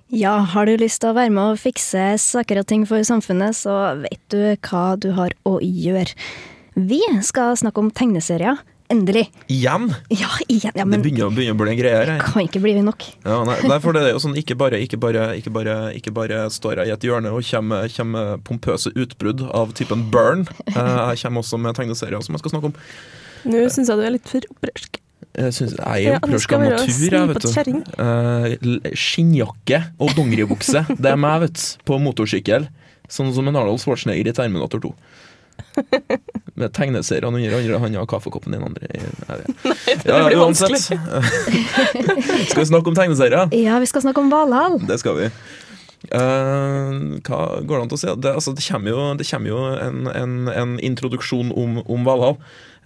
Ja, 0.10 0.38
har 0.54 0.66
du 0.66 0.74
lyst 0.82 1.04
til 1.04 1.12
å 1.12 1.18
være 1.18 1.30
med 1.34 1.54
og 1.54 1.60
fikse 1.62 2.16
saker 2.22 2.64
og 2.64 2.68
ting 2.70 2.86
for 2.90 3.04
samfunnet, 3.06 3.54
så 3.58 3.76
vet 4.02 4.22
du 4.34 4.40
hva 4.66 4.96
du 4.98 5.12
har 5.18 5.36
å 5.46 5.60
gjøre. 5.62 6.16
Vi 6.80 7.02
skal 7.26 7.54
snakke 7.60 7.82
om 7.84 7.92
tegneserier. 7.94 8.58
Endelig. 8.90 9.28
Igjen? 9.54 9.84
Ja, 10.10 10.32
igjen. 10.50 10.74
Ja, 10.74 10.82
men 10.82 11.04
det 11.04 11.12
begynner, 11.12 11.30
begynner 11.36 11.54
å 11.54 11.60
bli 11.62 11.74
en 11.76 11.78
greie 11.78 11.98
her. 12.00 12.24
kan 12.24 12.42
ikke 12.42 12.62
bli 12.64 12.72
nok. 12.82 13.06
Ja, 13.22 13.36
nei, 13.46 13.60
nei, 13.70 13.78
for 13.84 13.94
det 13.94 14.02
er 14.08 14.16
jo 14.16 14.22
sånn, 14.24 14.34
ikke 14.42 14.56
bare, 14.58 14.80
ikke, 14.82 14.98
bare, 14.98 15.28
ikke, 15.38 15.54
bare, 15.54 15.76
ikke 16.00 16.14
bare 16.16 16.40
står 16.50 16.82
jeg 16.82 16.90
i 16.90 16.96
et 16.96 17.06
hjørne 17.06 17.30
og 17.30 17.46
kommer, 17.46 17.86
kommer 17.94 18.42
pompøse 18.50 18.90
utbrudd 18.98 19.44
av 19.46 19.76
typen 19.78 20.08
burn. 20.10 20.48
Eh, 20.74 21.14
Jeg 21.14 21.22
kommer 21.22 21.46
også 21.46 21.62
med 21.62 21.78
tegneserier 21.78 22.26
som 22.26 22.34
jeg 22.34 22.42
skal 22.42 22.56
snakke 22.56 22.72
om. 22.72 22.82
Nå 23.46 23.62
syns 23.70 23.94
jeg 23.94 24.02
du 24.02 24.08
er 24.10 24.16
litt 24.18 24.34
for 24.34 24.50
opprørsk. 24.56 24.98
Jeg, 25.40 25.54
synes, 25.56 25.74
jeg 25.78 25.88
er 25.88 26.04
jo 26.04 26.16
opprørsk 26.20 26.54
av 26.56 26.64
natur, 26.66 27.14
jeg, 27.16 27.30
vet 27.32 27.46
du. 27.48 27.78
Eh, 28.04 28.94
Skinnjakke 29.00 29.80
og 30.02 30.12
dongeribukse. 30.18 30.84
Det 31.04 31.14
er 31.14 31.20
meg, 31.20 31.46
vet 31.46 31.58
du. 31.62 31.84
På 31.88 32.00
motorsykkel. 32.04 32.68
Sånn 33.10 33.32
som 33.34 33.48
en 33.50 33.58
Arnold 33.58 33.80
Schwarzenegger 33.82 34.30
i 34.30 34.36
Terminator 34.36 34.84
2. 34.84 34.92
Med 36.60 36.74
tegneseriene 36.76 37.40
under 37.40 37.56
andre 37.58 37.80
hånda 37.86 38.04
og 38.04 38.10
kaffekoppen 38.12 38.54
din 38.54 38.62
den 38.62 38.68
andre. 38.68 38.90
Nei, 39.30 39.40
det- 39.88 40.12
ja, 40.12 40.20
blir 40.28 40.44
uansett. 40.44 40.76
vanskelig. 40.76 42.46
Skal 42.52 42.62
vi 42.66 42.68
snakke 42.74 42.92
om 42.92 43.00
tegneserier? 43.00 43.56
Ja, 43.56 43.80
vi 43.80 43.90
skal 43.90 44.04
snakke 44.06 44.24
om 44.24 44.32
Valhall. 44.34 44.80
Det 44.90 45.00
skal 45.02 45.18
vi. 45.22 45.30
Uh, 46.16 47.20
hva 47.28 47.40
går 47.68 47.74
det 47.76 47.82
an 47.84 47.90
til 47.92 47.98
å 47.98 48.02
si? 48.02 48.12
Det, 48.24 48.32
altså, 48.32 48.54
det 48.56 48.64
kommer 48.66 48.94
jo, 48.94 49.02
det 49.20 49.28
kommer 49.28 49.52
jo 49.52 49.64
en, 49.88 49.98
en, 50.16 50.36
en 50.52 50.76
introduksjon 50.92 51.52
om, 51.52 51.80
om 51.84 52.06
Valhall. 52.08 52.38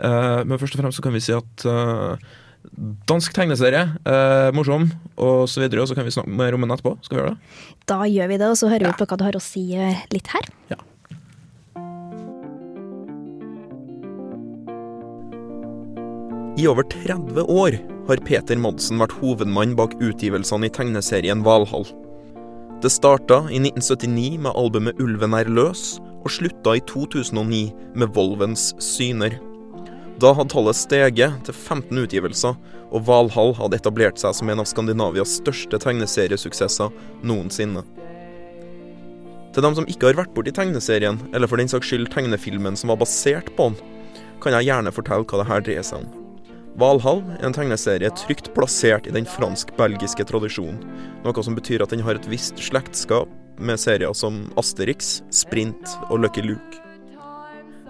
Uh, 0.01 0.41
men 0.49 0.57
først 0.61 0.77
og 0.77 0.81
fremst 0.81 0.97
så 1.01 1.05
kan 1.05 1.13
vi 1.13 1.21
si 1.21 1.35
at 1.35 1.65
eh, 1.69 2.31
Dansk 3.09 3.35
tegneserie. 3.35 3.83
Eh, 4.07 4.49
morsom, 4.55 4.87
og 5.17 5.45
så 5.51 5.61
videre. 5.63 5.83
Og 5.83 5.91
så 5.91 5.97
kan 5.97 6.07
vi 6.07 6.15
snakke 6.15 6.31
mer 6.31 6.55
om 6.55 6.63
den 6.63 6.73
etterpå. 6.73 6.95
Skal 7.03 7.17
vi 7.17 7.21
gjøre 7.21 7.35
det? 7.35 7.61
Da 7.91 7.99
gjør 8.07 8.31
vi 8.31 8.39
det, 8.39 8.49
og 8.49 8.57
så 8.59 8.71
hører 8.71 8.89
vi 8.89 8.97
på 8.99 9.07
hva 9.09 9.19
du 9.19 9.25
har 9.27 9.37
å 9.37 9.43
si 9.43 9.65
eh, 9.75 10.03
litt 10.15 10.31
her. 10.33 10.49
Ja. 10.71 10.79
I 16.53 16.67
over 16.69 16.85
30 16.85 17.49
år 17.49 17.79
har 18.07 18.25
Peter 18.27 18.59
Madsen 18.61 18.99
vært 19.01 19.15
hovedmann 19.17 19.73
bak 19.77 19.95
utgivelsene 19.97 20.69
i 20.69 20.73
tegneserien 20.73 21.41
Valhall. 21.45 21.87
Det 22.83 22.91
starta 22.91 23.45
i 23.47 23.61
1979 23.63 24.41
med 24.43 24.51
albumet 24.59 24.99
'Ulven 24.99 25.33
er 25.39 25.49
løs', 25.49 25.97
og 26.23 26.29
slutta 26.31 26.75
i 26.77 26.83
2009 26.83 27.71
med 27.95 28.13
'Volvens 28.13 28.73
syner'. 28.77 29.52
Da 30.23 30.29
hadde 30.31 30.53
tallet 30.53 30.77
steget 30.79 31.39
til 31.43 31.51
15 31.51 31.97
utgivelser, 31.99 32.55
og 32.95 33.01
Valhall 33.09 33.49
hadde 33.57 33.75
etablert 33.75 34.21
seg 34.21 34.31
som 34.37 34.47
en 34.53 34.61
av 34.61 34.67
Skandinavias 34.69 35.33
største 35.41 35.75
tegneseriesuksesser 35.83 36.93
noensinne. 37.27 37.83
Til 39.53 39.65
dem 39.65 39.75
som 39.75 39.87
ikke 39.91 40.07
har 40.07 40.21
vært 40.21 40.31
borti 40.37 40.53
tegneserien, 40.55 41.19
eller 41.35 41.51
for 41.51 41.59
den 41.59 41.67
saks 41.67 41.91
skyld 41.91 42.07
tegnefilmen 42.13 42.79
som 42.79 42.93
var 42.93 43.01
basert 43.01 43.51
på 43.57 43.67
den, 43.73 43.75
kan 44.39 44.55
jeg 44.55 44.69
gjerne 44.69 44.93
fortelle 44.95 45.27
hva 45.27 45.41
det 45.41 45.49
her 45.49 45.65
dreier 45.67 45.87
seg 45.89 46.05
om. 46.05 46.15
Valhall 46.79 47.19
er 47.35 47.49
en 47.49 47.57
tegneserie 47.59 48.13
trygt 48.23 48.47
plassert 48.55 49.09
i 49.09 49.13
den 49.13 49.27
fransk-belgiske 49.27 50.23
tradisjonen, 50.31 50.79
noe 51.27 51.43
som 51.43 51.59
betyr 51.59 51.83
at 51.83 51.91
den 51.91 52.05
har 52.07 52.15
et 52.15 52.31
visst 52.31 52.63
slektskap 52.63 53.27
med 53.59 53.81
serier 53.81 54.15
som 54.15 54.45
Asterix, 54.55 55.19
Sprint 55.35 55.97
og 56.07 56.23
Lucky 56.23 56.47
Luke. 56.47 56.92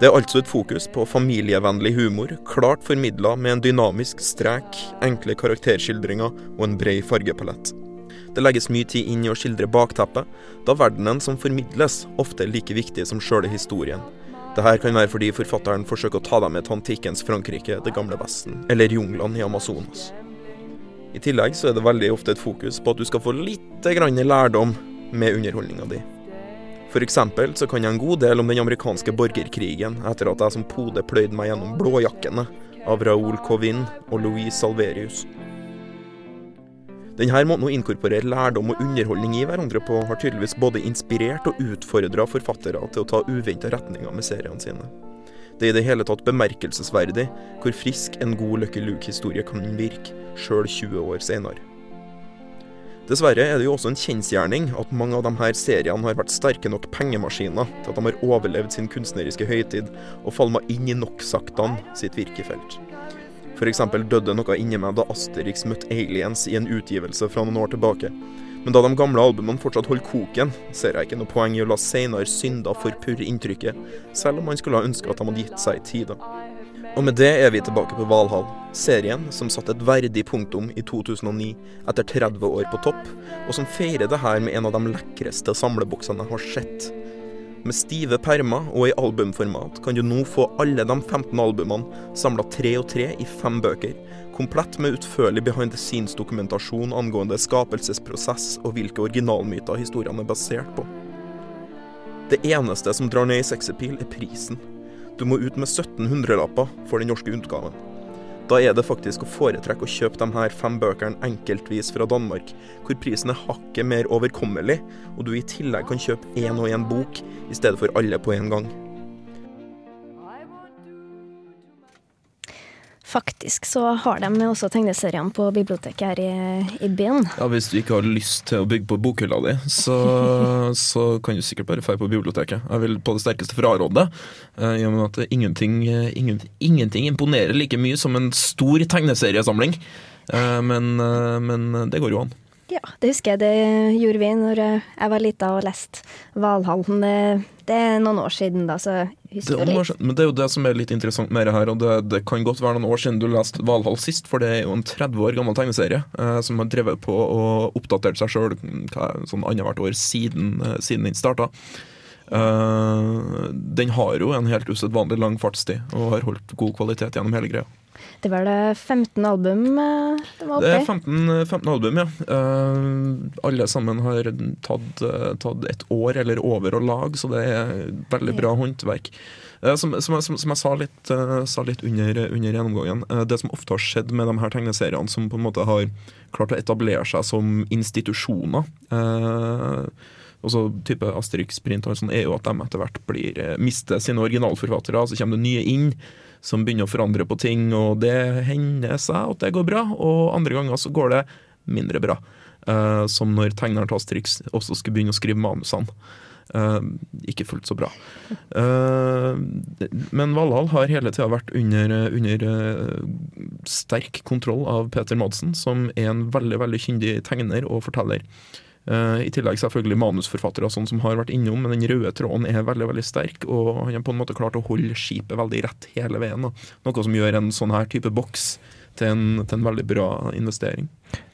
Det 0.04 0.10
er 0.10 0.18
altså 0.18 0.42
et 0.42 0.50
fokus 0.52 0.84
på 0.92 1.06
familievennlig 1.08 1.94
humor, 1.96 2.34
klart 2.44 2.82
formidla 2.84 3.38
med 3.40 3.54
en 3.54 3.62
dynamisk 3.64 4.20
strek, 4.20 4.76
enkle 5.00 5.32
karakterskildringer 5.40 6.34
og 6.58 6.64
en 6.66 6.74
bred 6.76 7.06
fargepalett. 7.08 7.70
Det 8.36 8.44
legges 8.44 8.68
mye 8.68 8.84
tid 8.84 9.08
inn 9.08 9.22
i 9.24 9.32
å 9.32 9.36
skildre 9.40 9.70
bakteppet, 9.72 10.28
da 10.68 10.76
verdenen 10.76 11.24
som 11.24 11.40
formidles, 11.40 12.02
ofte 12.20 12.44
er 12.44 12.52
like 12.52 12.76
viktig 12.76 13.06
som 13.08 13.22
sjøle 13.24 13.48
historien. 13.48 14.04
Dette 14.58 14.74
kan 14.84 15.00
være 15.00 15.14
fordi 15.14 15.30
forfatteren 15.38 15.88
forsøker 15.88 16.20
å 16.20 16.28
ta 16.28 16.42
deg 16.44 16.52
med 16.52 16.68
til 16.68 16.82
antikkens 16.82 17.24
Frankrike, 17.24 17.80
det 17.86 17.94
gamle 17.96 18.20
Vesten, 18.20 18.66
eller 18.68 18.92
junglene 18.92 19.40
i 19.40 19.46
Amazonas. 19.48 20.10
I 21.16 21.24
tillegg 21.24 21.56
så 21.56 21.72
er 21.72 21.80
det 21.80 21.88
veldig 21.88 22.12
ofte 22.12 22.36
et 22.36 22.44
fokus 22.44 22.84
på 22.84 22.92
at 22.92 23.00
du 23.00 23.08
skal 23.08 23.24
få 23.24 23.38
litt 23.40 23.88
lærdom 23.88 24.76
med 25.16 25.40
underholdninga 25.40 25.88
di. 25.96 26.04
Eksempel 27.02 27.56
så 27.58 27.66
kan 27.66 27.82
jeg 27.82 27.96
en 27.96 28.02
god 28.02 28.20
del 28.22 28.40
om 28.40 28.48
den 28.52 28.62
amerikanske 28.62 29.16
borgerkrigen 29.18 29.96
etter 30.06 30.30
at 30.30 30.44
jeg 30.46 30.54
som 30.54 30.66
pode 30.70 31.02
pløyde 31.10 31.34
meg 31.34 31.50
gjennom 31.50 31.74
Blåjakkene 31.80 32.46
av 32.86 33.02
Raoul 33.08 33.40
Covin 33.48 33.82
og 34.12 34.22
Louise 34.22 34.60
Salverius. 34.60 35.24
Denne 37.18 37.44
måten 37.50 37.66
å 37.66 37.74
inkorporere 37.74 38.26
lærdom 38.26 38.72
og 38.74 38.82
underholdning 38.82 39.36
i 39.38 39.44
hverandre 39.46 39.82
på, 39.86 40.00
har 40.06 40.22
tydeligvis 40.22 40.56
både 40.58 40.82
inspirert 40.86 41.50
og 41.50 41.60
utfordra 41.62 42.26
forfattere 42.30 42.82
til 42.94 43.04
å 43.04 43.10
ta 43.10 43.22
uventa 43.30 43.74
retninger 43.74 44.14
med 44.14 44.26
seriene 44.26 44.62
sine. 44.62 44.88
Det 45.58 45.70
er 45.70 45.74
i 45.74 45.78
det 45.78 45.86
hele 45.86 46.06
tatt 46.06 46.26
bemerkelsesverdig 46.26 47.28
hvor 47.62 47.78
frisk 47.78 48.18
en 48.22 48.34
god 48.38 48.66
Lucky 48.66 48.82
Luke-historie 48.82 49.46
kan 49.46 49.66
virke, 49.78 50.14
sjøl 50.38 50.66
20 50.66 51.06
år 51.06 51.22
senere. 51.22 51.73
Dessverre 53.04 53.44
er 53.44 53.58
det 53.60 53.66
jo 53.66 53.74
også 53.76 53.90
en 53.92 53.98
kjensgjerning 54.00 54.70
at 54.80 54.92
mange 54.96 55.18
av 55.18 55.26
de 55.26 55.34
her 55.36 55.56
seriene 55.60 56.08
har 56.08 56.16
vært 56.16 56.32
sterke 56.32 56.70
nok 56.72 56.86
pengemaskiner 56.96 57.68
til 57.84 57.92
at 57.92 57.98
de 57.98 58.04
har 58.06 58.22
overlevd 58.24 58.72
sin 58.72 58.88
kunstneriske 58.88 59.48
høytid 59.50 59.90
og 60.22 60.32
falma 60.32 60.62
inn 60.72 60.88
i 60.88 60.96
nok-saktene 60.96 61.84
sitt 62.00 62.16
virkefelt. 62.16 62.78
F.eks. 63.60 63.84
døde 64.08 64.38
noe 64.38 64.56
inni 64.56 64.80
meg 64.80 64.96
da 64.96 65.04
Asterix 65.12 65.68
møtte 65.68 65.92
aliens 65.92 66.48
i 66.48 66.56
en 66.56 66.70
utgivelse 66.72 67.28
fra 67.28 67.44
noen 67.44 67.60
år 67.66 67.76
tilbake. 67.76 68.14
Men 68.64 68.72
da 68.72 68.80
de 68.86 68.96
gamle 68.96 69.20
albumene 69.20 69.60
fortsatt 69.60 69.90
holder 69.92 70.08
koken, 70.08 70.56
ser 70.72 70.96
jeg 70.96 71.10
ikke 71.10 71.20
noe 71.20 71.28
poeng 71.28 71.58
i 71.58 71.64
å 71.64 71.68
la 71.68 71.76
senere 71.76 72.28
synder 72.30 72.80
forpurre 72.80 73.28
inntrykket, 73.28 73.76
selv 74.16 74.40
om 74.40 74.48
man 74.48 74.60
skulle 74.60 74.80
ha 74.80 74.88
ønska 74.88 75.12
at 75.12 75.20
de 75.20 75.28
hadde 75.28 75.44
gitt 75.44 75.60
seg 75.60 75.82
i 75.82 75.88
tide. 75.92 76.16
Og 76.94 77.02
med 77.02 77.16
det 77.18 77.32
er 77.42 77.50
vi 77.50 77.58
tilbake 77.66 77.96
på 77.98 78.06
Valhall, 78.06 78.44
serien 78.78 79.24
som 79.34 79.50
satte 79.50 79.74
et 79.74 79.86
verdig 79.86 80.22
punktum 80.30 80.68
i 80.78 80.82
2009, 80.86 81.48
etter 81.90 82.06
30 82.06 82.44
år 82.46 82.68
på 82.70 82.80
topp, 82.86 83.08
og 83.48 83.56
som 83.58 83.66
feirer 83.66 84.06
det 84.10 84.20
her 84.22 84.38
med 84.46 84.54
en 84.54 84.68
av 84.70 84.76
de 84.76 84.92
lekreste 84.92 85.56
samleboksene 85.58 86.22
jeg 86.22 86.30
har 86.30 86.44
sett. 86.52 86.86
Med 87.66 87.74
stive 87.74 88.20
permer 88.22 88.68
og 88.76 88.90
i 88.90 88.94
albumformat 89.00 89.80
kan 89.82 89.98
du 89.98 90.04
nå 90.06 90.20
få 90.28 90.46
alle 90.62 90.86
de 90.86 90.98
15 91.00 91.42
albumene 91.42 92.02
samla 92.20 92.46
tre 92.54 92.76
og 92.78 92.86
tre 92.92 93.08
i 93.18 93.28
fem 93.40 93.58
bøker, 93.64 93.96
komplett 94.36 94.78
med 94.78 95.00
utførlig 95.00 95.46
behind 95.48 95.74
the 95.74 95.80
scenes-dokumentasjon 95.82 96.94
angående 96.94 97.40
skapelsesprosess 97.42 98.60
og 98.62 98.76
hvilke 98.78 99.08
originalmyter 99.08 99.82
historiene 99.82 100.22
er 100.22 100.30
basert 100.30 100.70
på. 100.78 100.86
Det 102.30 102.44
eneste 102.54 102.94
som 102.94 103.10
drar 103.10 103.26
ned 103.30 103.42
i 103.42 103.50
sexappeal, 103.50 103.98
er 103.98 104.12
prisen. 104.14 104.62
Du 105.18 105.26
må 105.30 105.38
ut 105.38 105.58
med 105.60 105.70
1700-lapper 105.70 106.70
for 106.90 107.02
den 107.02 107.12
norske 107.14 107.34
utgaven. 107.34 107.76
Da 108.52 108.58
er 108.60 108.74
det 108.76 108.84
faktisk 108.84 109.24
å 109.24 109.30
foretrekke 109.30 109.86
å 109.86 109.90
kjøpe 109.90 110.20
de 110.20 110.28
her 110.36 110.52
fem 110.52 110.76
bøkene 110.82 111.16
enkeltvis 111.24 111.94
fra 111.96 112.08
Danmark, 112.10 112.52
hvor 112.84 112.98
prisen 113.00 113.32
er 113.32 113.40
hakket 113.46 113.88
mer 113.88 114.10
overkommelig, 114.12 114.82
og 115.16 115.28
du 115.30 115.36
i 115.38 115.46
tillegg 115.48 115.88
kan 115.88 116.02
kjøpe 116.02 116.34
én 116.42 116.60
og 116.60 116.68
én 116.68 116.84
bok 116.90 117.22
i 117.24 117.56
stedet 117.56 117.80
for 117.80 117.94
alle 118.00 118.20
på 118.20 118.36
en 118.36 118.52
gang. 118.52 118.68
Faktisk 123.14 123.68
så 123.70 123.92
har 124.02 124.22
de 124.24 124.30
også 124.48 124.72
tegneseriene 124.74 125.30
på 125.36 125.46
biblioteket 125.54 126.02
her 126.08 126.22
i, 126.24 126.30
i 126.82 126.90
byen. 126.90 127.28
Ja, 127.38 127.46
Hvis 127.52 127.70
du 127.70 127.78
ikke 127.78 128.00
har 128.00 128.08
lyst 128.08 128.48
til 128.50 128.64
å 128.64 128.70
bygge 128.70 128.88
på 128.90 128.98
bokhylla 129.06 129.38
di, 129.46 129.54
så, 129.70 129.98
så 130.90 131.04
kan 131.24 131.38
du 131.38 131.46
sikkert 131.46 131.70
bare 131.70 131.84
dra 131.86 131.98
på 132.00 132.10
biblioteket. 132.10 132.66
Jeg 132.66 132.84
vil 132.86 132.98
på 133.06 133.14
det 133.18 133.26
sterkeste 133.26 133.58
fraråde 133.60 133.92
det, 134.00 134.08
eh, 134.58 134.80
i 134.82 134.88
og 134.88 134.96
med 134.96 135.06
at 135.12 135.30
ingenting, 135.30 135.84
eh, 135.86 136.10
ingen, 136.18 136.42
ingenting 136.64 137.06
imponerer 137.12 137.54
like 137.54 137.78
mye 137.78 138.00
som 138.02 138.18
en 138.18 138.32
stor 138.34 138.82
tegneseriesamling. 138.96 139.78
Eh, 140.34 140.62
Men, 140.64 140.96
men 140.98 141.90
det 141.92 142.02
går 142.02 142.16
jo 142.16 142.24
an. 142.24 142.34
Ja, 142.74 142.82
det 143.00 143.12
husker 143.12 143.36
jeg 143.36 143.44
det 143.44 143.98
gjorde 144.02 144.22
vi 144.22 144.30
når 144.40 144.62
jeg 144.64 145.10
var 145.14 145.22
lita 145.22 145.52
og 145.54 145.66
leste 145.66 146.02
Valhallen. 146.40 147.04
Det, 147.04 147.18
det 147.70 147.76
er 147.78 148.00
noen 148.04 148.20
år 148.24 148.34
siden 148.34 148.66
da, 148.68 148.80
så 148.82 148.96
Det 149.06 149.38
husker 149.38 149.62
er 149.62 149.72
år 149.78 149.92
litt. 149.92 150.02
men 150.02 150.18
det 150.18 150.26
er 150.26 150.30
jo 150.30 150.36
det 150.40 150.50
som 150.52 150.66
er 150.68 150.78
litt 150.78 150.92
interessant 150.96 151.32
med 151.34 151.48
det 151.48 151.54
her. 151.56 151.72
Og 151.72 151.80
det, 151.84 151.94
det 152.10 152.24
kan 152.30 152.44
godt 152.46 152.64
være 152.64 152.80
noen 152.80 152.90
år 152.92 153.04
siden 153.04 153.22
du 153.22 153.28
leste 153.32 153.64
Valhall 153.68 154.00
sist, 154.02 154.28
for 154.32 154.44
det 154.44 154.50
er 154.50 154.62
jo 154.66 154.76
en 154.76 154.84
30 154.84 155.22
år 155.28 155.38
gammel 155.38 155.58
tegneserie 155.58 156.02
eh, 156.18 156.40
som 156.46 156.60
har 156.62 156.72
drevet 156.74 157.02
på 157.04 157.14
og 157.14 157.78
oppdatert 157.80 158.20
seg 158.20 158.34
sjøl 158.34 158.58
sånn 159.30 159.46
annethvert 159.46 159.84
år 159.84 159.98
siden, 159.98 160.58
eh, 160.66 160.80
siden 160.84 161.08
den 161.08 161.20
starta. 161.20 161.52
Eh, 162.34 163.52
den 163.54 163.94
har 163.94 164.20
jo 164.20 164.34
en 164.34 164.50
helt 164.50 164.70
usedvanlig 164.72 165.20
lang 165.22 165.40
fartstid 165.42 165.94
og 165.94 166.18
har 166.18 166.28
holdt 166.28 166.58
god 166.60 166.76
kvalitet 166.80 167.16
gjennom 167.20 167.36
hele 167.38 167.52
greia. 167.52 167.70
Det 168.24 168.30
vel 168.32 168.46
det 168.48 168.76
15 168.80 169.26
album 169.26 169.66
eh, 169.78 170.20
det 170.40 170.46
var 170.48 170.62
Det 170.64 170.70
er 170.78 170.86
15, 170.86 171.46
15 171.46 171.70
album, 171.74 171.98
ja. 172.00 172.06
Uh, 172.30 173.18
alle 173.44 173.68
sammen 173.68 174.00
har 174.06 174.30
tatt, 174.64 175.04
eh, 175.04 175.34
tatt 175.44 175.68
et 175.68 175.84
år 175.92 176.22
eller 176.24 176.40
over 176.40 176.78
å 176.78 176.82
lage, 176.84 177.20
så 177.20 177.28
det 177.34 177.44
er 177.52 177.74
veldig 178.14 178.38
bra 178.40 178.54
håndverk. 178.62 179.12
Uh, 179.60 179.76
Som, 179.76 179.98
som, 180.00 180.22
som, 180.24 180.40
som 180.40 180.56
jeg 180.56 180.62
sa 180.62 180.74
litt, 180.80 181.12
uh, 181.12 181.44
sa 181.44 181.68
litt 181.68 181.84
under, 181.84 182.24
under 182.30 182.56
gjennomgangen, 182.56 183.04
det 183.28 183.42
som 183.44 183.52
ofte 183.52 183.76
har 183.76 183.84
skjedd 183.90 184.16
med 184.16 184.32
de 184.32 184.40
her 184.40 184.56
tegneseriene 184.56 185.12
som 185.12 185.28
på 185.28 185.40
en 185.40 185.48
måte 185.50 185.68
har 185.68 185.90
klart 186.32 186.56
å 186.56 186.60
etablere 186.64 187.04
seg 187.04 187.28
som 187.28 187.64
institusjoner, 187.76 188.72
også 190.44 190.68
type 190.88 191.08
Asterix, 191.16 191.60
Sprint 191.60 191.88
og 191.88 192.00
sånn, 192.00 192.12
er 192.12 192.26
jo 192.26 192.34
at 192.36 192.48
de 192.48 192.56
etter 192.64 192.80
hvert 192.82 192.98
blir, 193.08 193.38
mister 193.60 194.00
sine 194.04 194.24
originalforfattere, 194.24 195.08
så 195.08 195.20
kommer 195.20 195.40
det 195.40 195.46
nye 195.46 195.64
inn 195.72 195.92
som 196.44 196.66
begynner 196.66 196.88
å 196.88 196.92
forandre 196.92 197.26
på 197.28 197.38
ting, 197.40 197.70
og 197.76 198.02
det 198.04 198.44
hender 198.50 199.00
seg 199.02 199.32
at 199.32 199.44
det 199.46 199.54
går 199.56 199.68
bra, 199.68 199.86
og 199.96 200.34
andre 200.36 200.60
ganger 200.60 200.80
så 200.80 200.92
går 200.94 201.16
det 201.16 201.24
mindre 201.72 202.02
bra. 202.04 202.18
Uh, 202.68 203.06
som 203.12 203.34
når 203.36 203.56
tegneren 203.60 203.90
til 203.90 203.98
Asterix 203.98 204.38
også 204.56 204.78
skulle 204.80 204.98
begynne 204.98 205.16
å 205.16 205.18
skrive 205.18 205.40
manusene. 205.40 205.92
Uh, 206.54 206.84
ikke 207.32 207.48
fullt 207.48 207.68
så 207.68 207.76
bra. 207.80 207.90
Uh, 208.56 209.40
men 210.12 210.36
Valhall 210.36 210.68
har 210.74 210.92
hele 210.92 211.12
tida 211.16 211.30
vært 211.32 211.52
under, 211.56 211.96
under 212.12 212.46
sterk 213.68 214.20
kontroll 214.28 214.68
av 214.70 214.92
Peter 214.96 215.20
Madsen, 215.20 215.56
som 215.56 215.90
er 215.96 216.12
en 216.12 216.28
veldig 216.36 216.60
veldig 216.64 216.84
kyndig 216.88 217.18
tegner 217.28 217.68
og 217.68 217.86
forteller. 217.88 218.24
Eh, 218.86 219.22
I 219.28 219.32
tillegg 219.32 219.60
selvfølgelig 219.62 219.98
manusforfattere 220.02 220.70
sånn 220.74 220.88
som 220.90 221.00
har 221.06 221.20
vært 221.20 221.32
innom, 221.34 221.62
men 221.64 221.76
den 221.76 221.88
røde 221.88 222.12
tråden 222.18 222.48
er 222.50 222.66
veldig 222.68 222.90
veldig 222.92 223.06
sterk, 223.08 223.48
og 223.48 223.86
han 223.86 223.94
har 223.96 224.04
på 224.04 224.16
en 224.16 224.20
måte 224.20 224.36
klart 224.38 224.58
å 224.60 224.64
holde 224.68 224.98
skipet 225.00 225.38
veldig 225.40 225.64
rett 225.68 225.88
hele 225.96 226.20
veien. 226.24 226.50
Da. 226.50 226.52
Noe 226.88 227.06
som 227.08 227.16
gjør 227.16 227.40
en 227.40 227.54
sånn 227.56 227.76
her 227.76 227.88
type 227.92 228.12
boks 228.14 228.58
til 229.00 229.14
en, 229.14 229.24
til 229.48 229.60
en 229.60 229.70
veldig 229.70 229.88
bra 229.88 230.10
investering. 230.36 230.92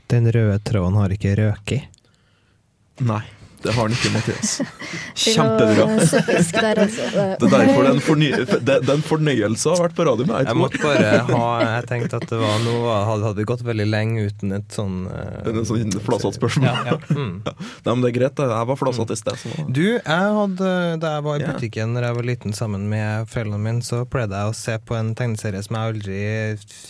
Den 0.09 0.29
røde 0.33 0.59
tråden 0.65 0.97
har 0.97 1.13
ikke 1.13 1.35
røket. 1.38 1.99
Nei. 3.05 3.23
Det 3.63 3.73
har 3.75 3.87
han 3.87 3.95
ikke, 3.95 4.11
Mathias. 4.13 4.51
Kjempebra. 5.23 5.87
Det 7.39 7.47
er 7.47 7.51
derfor 7.51 7.83
den, 7.83 7.89
er 7.89 7.91
en, 7.91 8.01
forny 8.03 8.29
den 8.29 8.47
fornøyelsen 8.47 8.69
er 8.69 8.93
en 8.93 9.03
fornøyelse 9.05 9.69
å 9.69 9.75
ha 9.75 9.83
vært 9.83 9.95
på 9.97 10.05
radio 10.07 10.25
med 10.27 10.35
deg 10.35 10.49
Jeg 10.49 10.59
måtte 10.59 10.81
bare 10.81 11.09
ha 11.29 11.45
Jeg 11.63 11.87
tenkte 11.89 12.19
at 12.19 12.25
det 12.31 12.39
var 12.39 12.61
noe 12.63 12.95
Hadde, 13.09 13.25
hadde 13.27 13.41
vi 13.41 13.47
gått 13.49 13.63
veldig 13.65 13.87
lenge 13.89 14.25
uten 14.29 14.53
et 14.55 14.75
sånn 14.75 14.97
uh, 15.09 15.39
er 15.43 15.59
en 15.59 15.67
sånn 15.67 15.95
flasatt 16.03 16.37
spørsmål. 16.37 16.67
Ja, 16.67 16.93
ja. 16.93 16.97
Mm. 17.15 17.41
Nei, 17.85 17.89
men 17.89 18.03
det 18.03 18.11
er 18.11 18.15
greit, 18.19 18.35
det. 18.37 18.47
jeg 18.51 18.69
var 18.71 18.79
flasete 18.79 19.15
i 19.15 19.19
sted. 19.19 19.39
Så. 19.41 19.65
Du, 19.67 19.83
jeg 19.97 20.33
hadde, 20.39 20.71
da 21.01 21.13
jeg 21.15 21.25
var 21.25 21.41
i 21.41 21.47
butikken 21.47 21.95
da 21.97 22.05
jeg 22.07 22.17
var 22.19 22.29
liten 22.29 22.55
sammen 22.57 22.85
med 22.91 23.29
foreldrene 23.31 23.61
mine, 23.63 23.85
så 23.85 24.03
pleide 24.09 24.37
jeg 24.37 24.53
å 24.53 24.57
se 24.57 24.77
på 24.85 24.97
en 24.99 25.11
tegneserie 25.17 25.63
som 25.65 25.77
jeg 25.77 25.93
aldri 25.93 26.21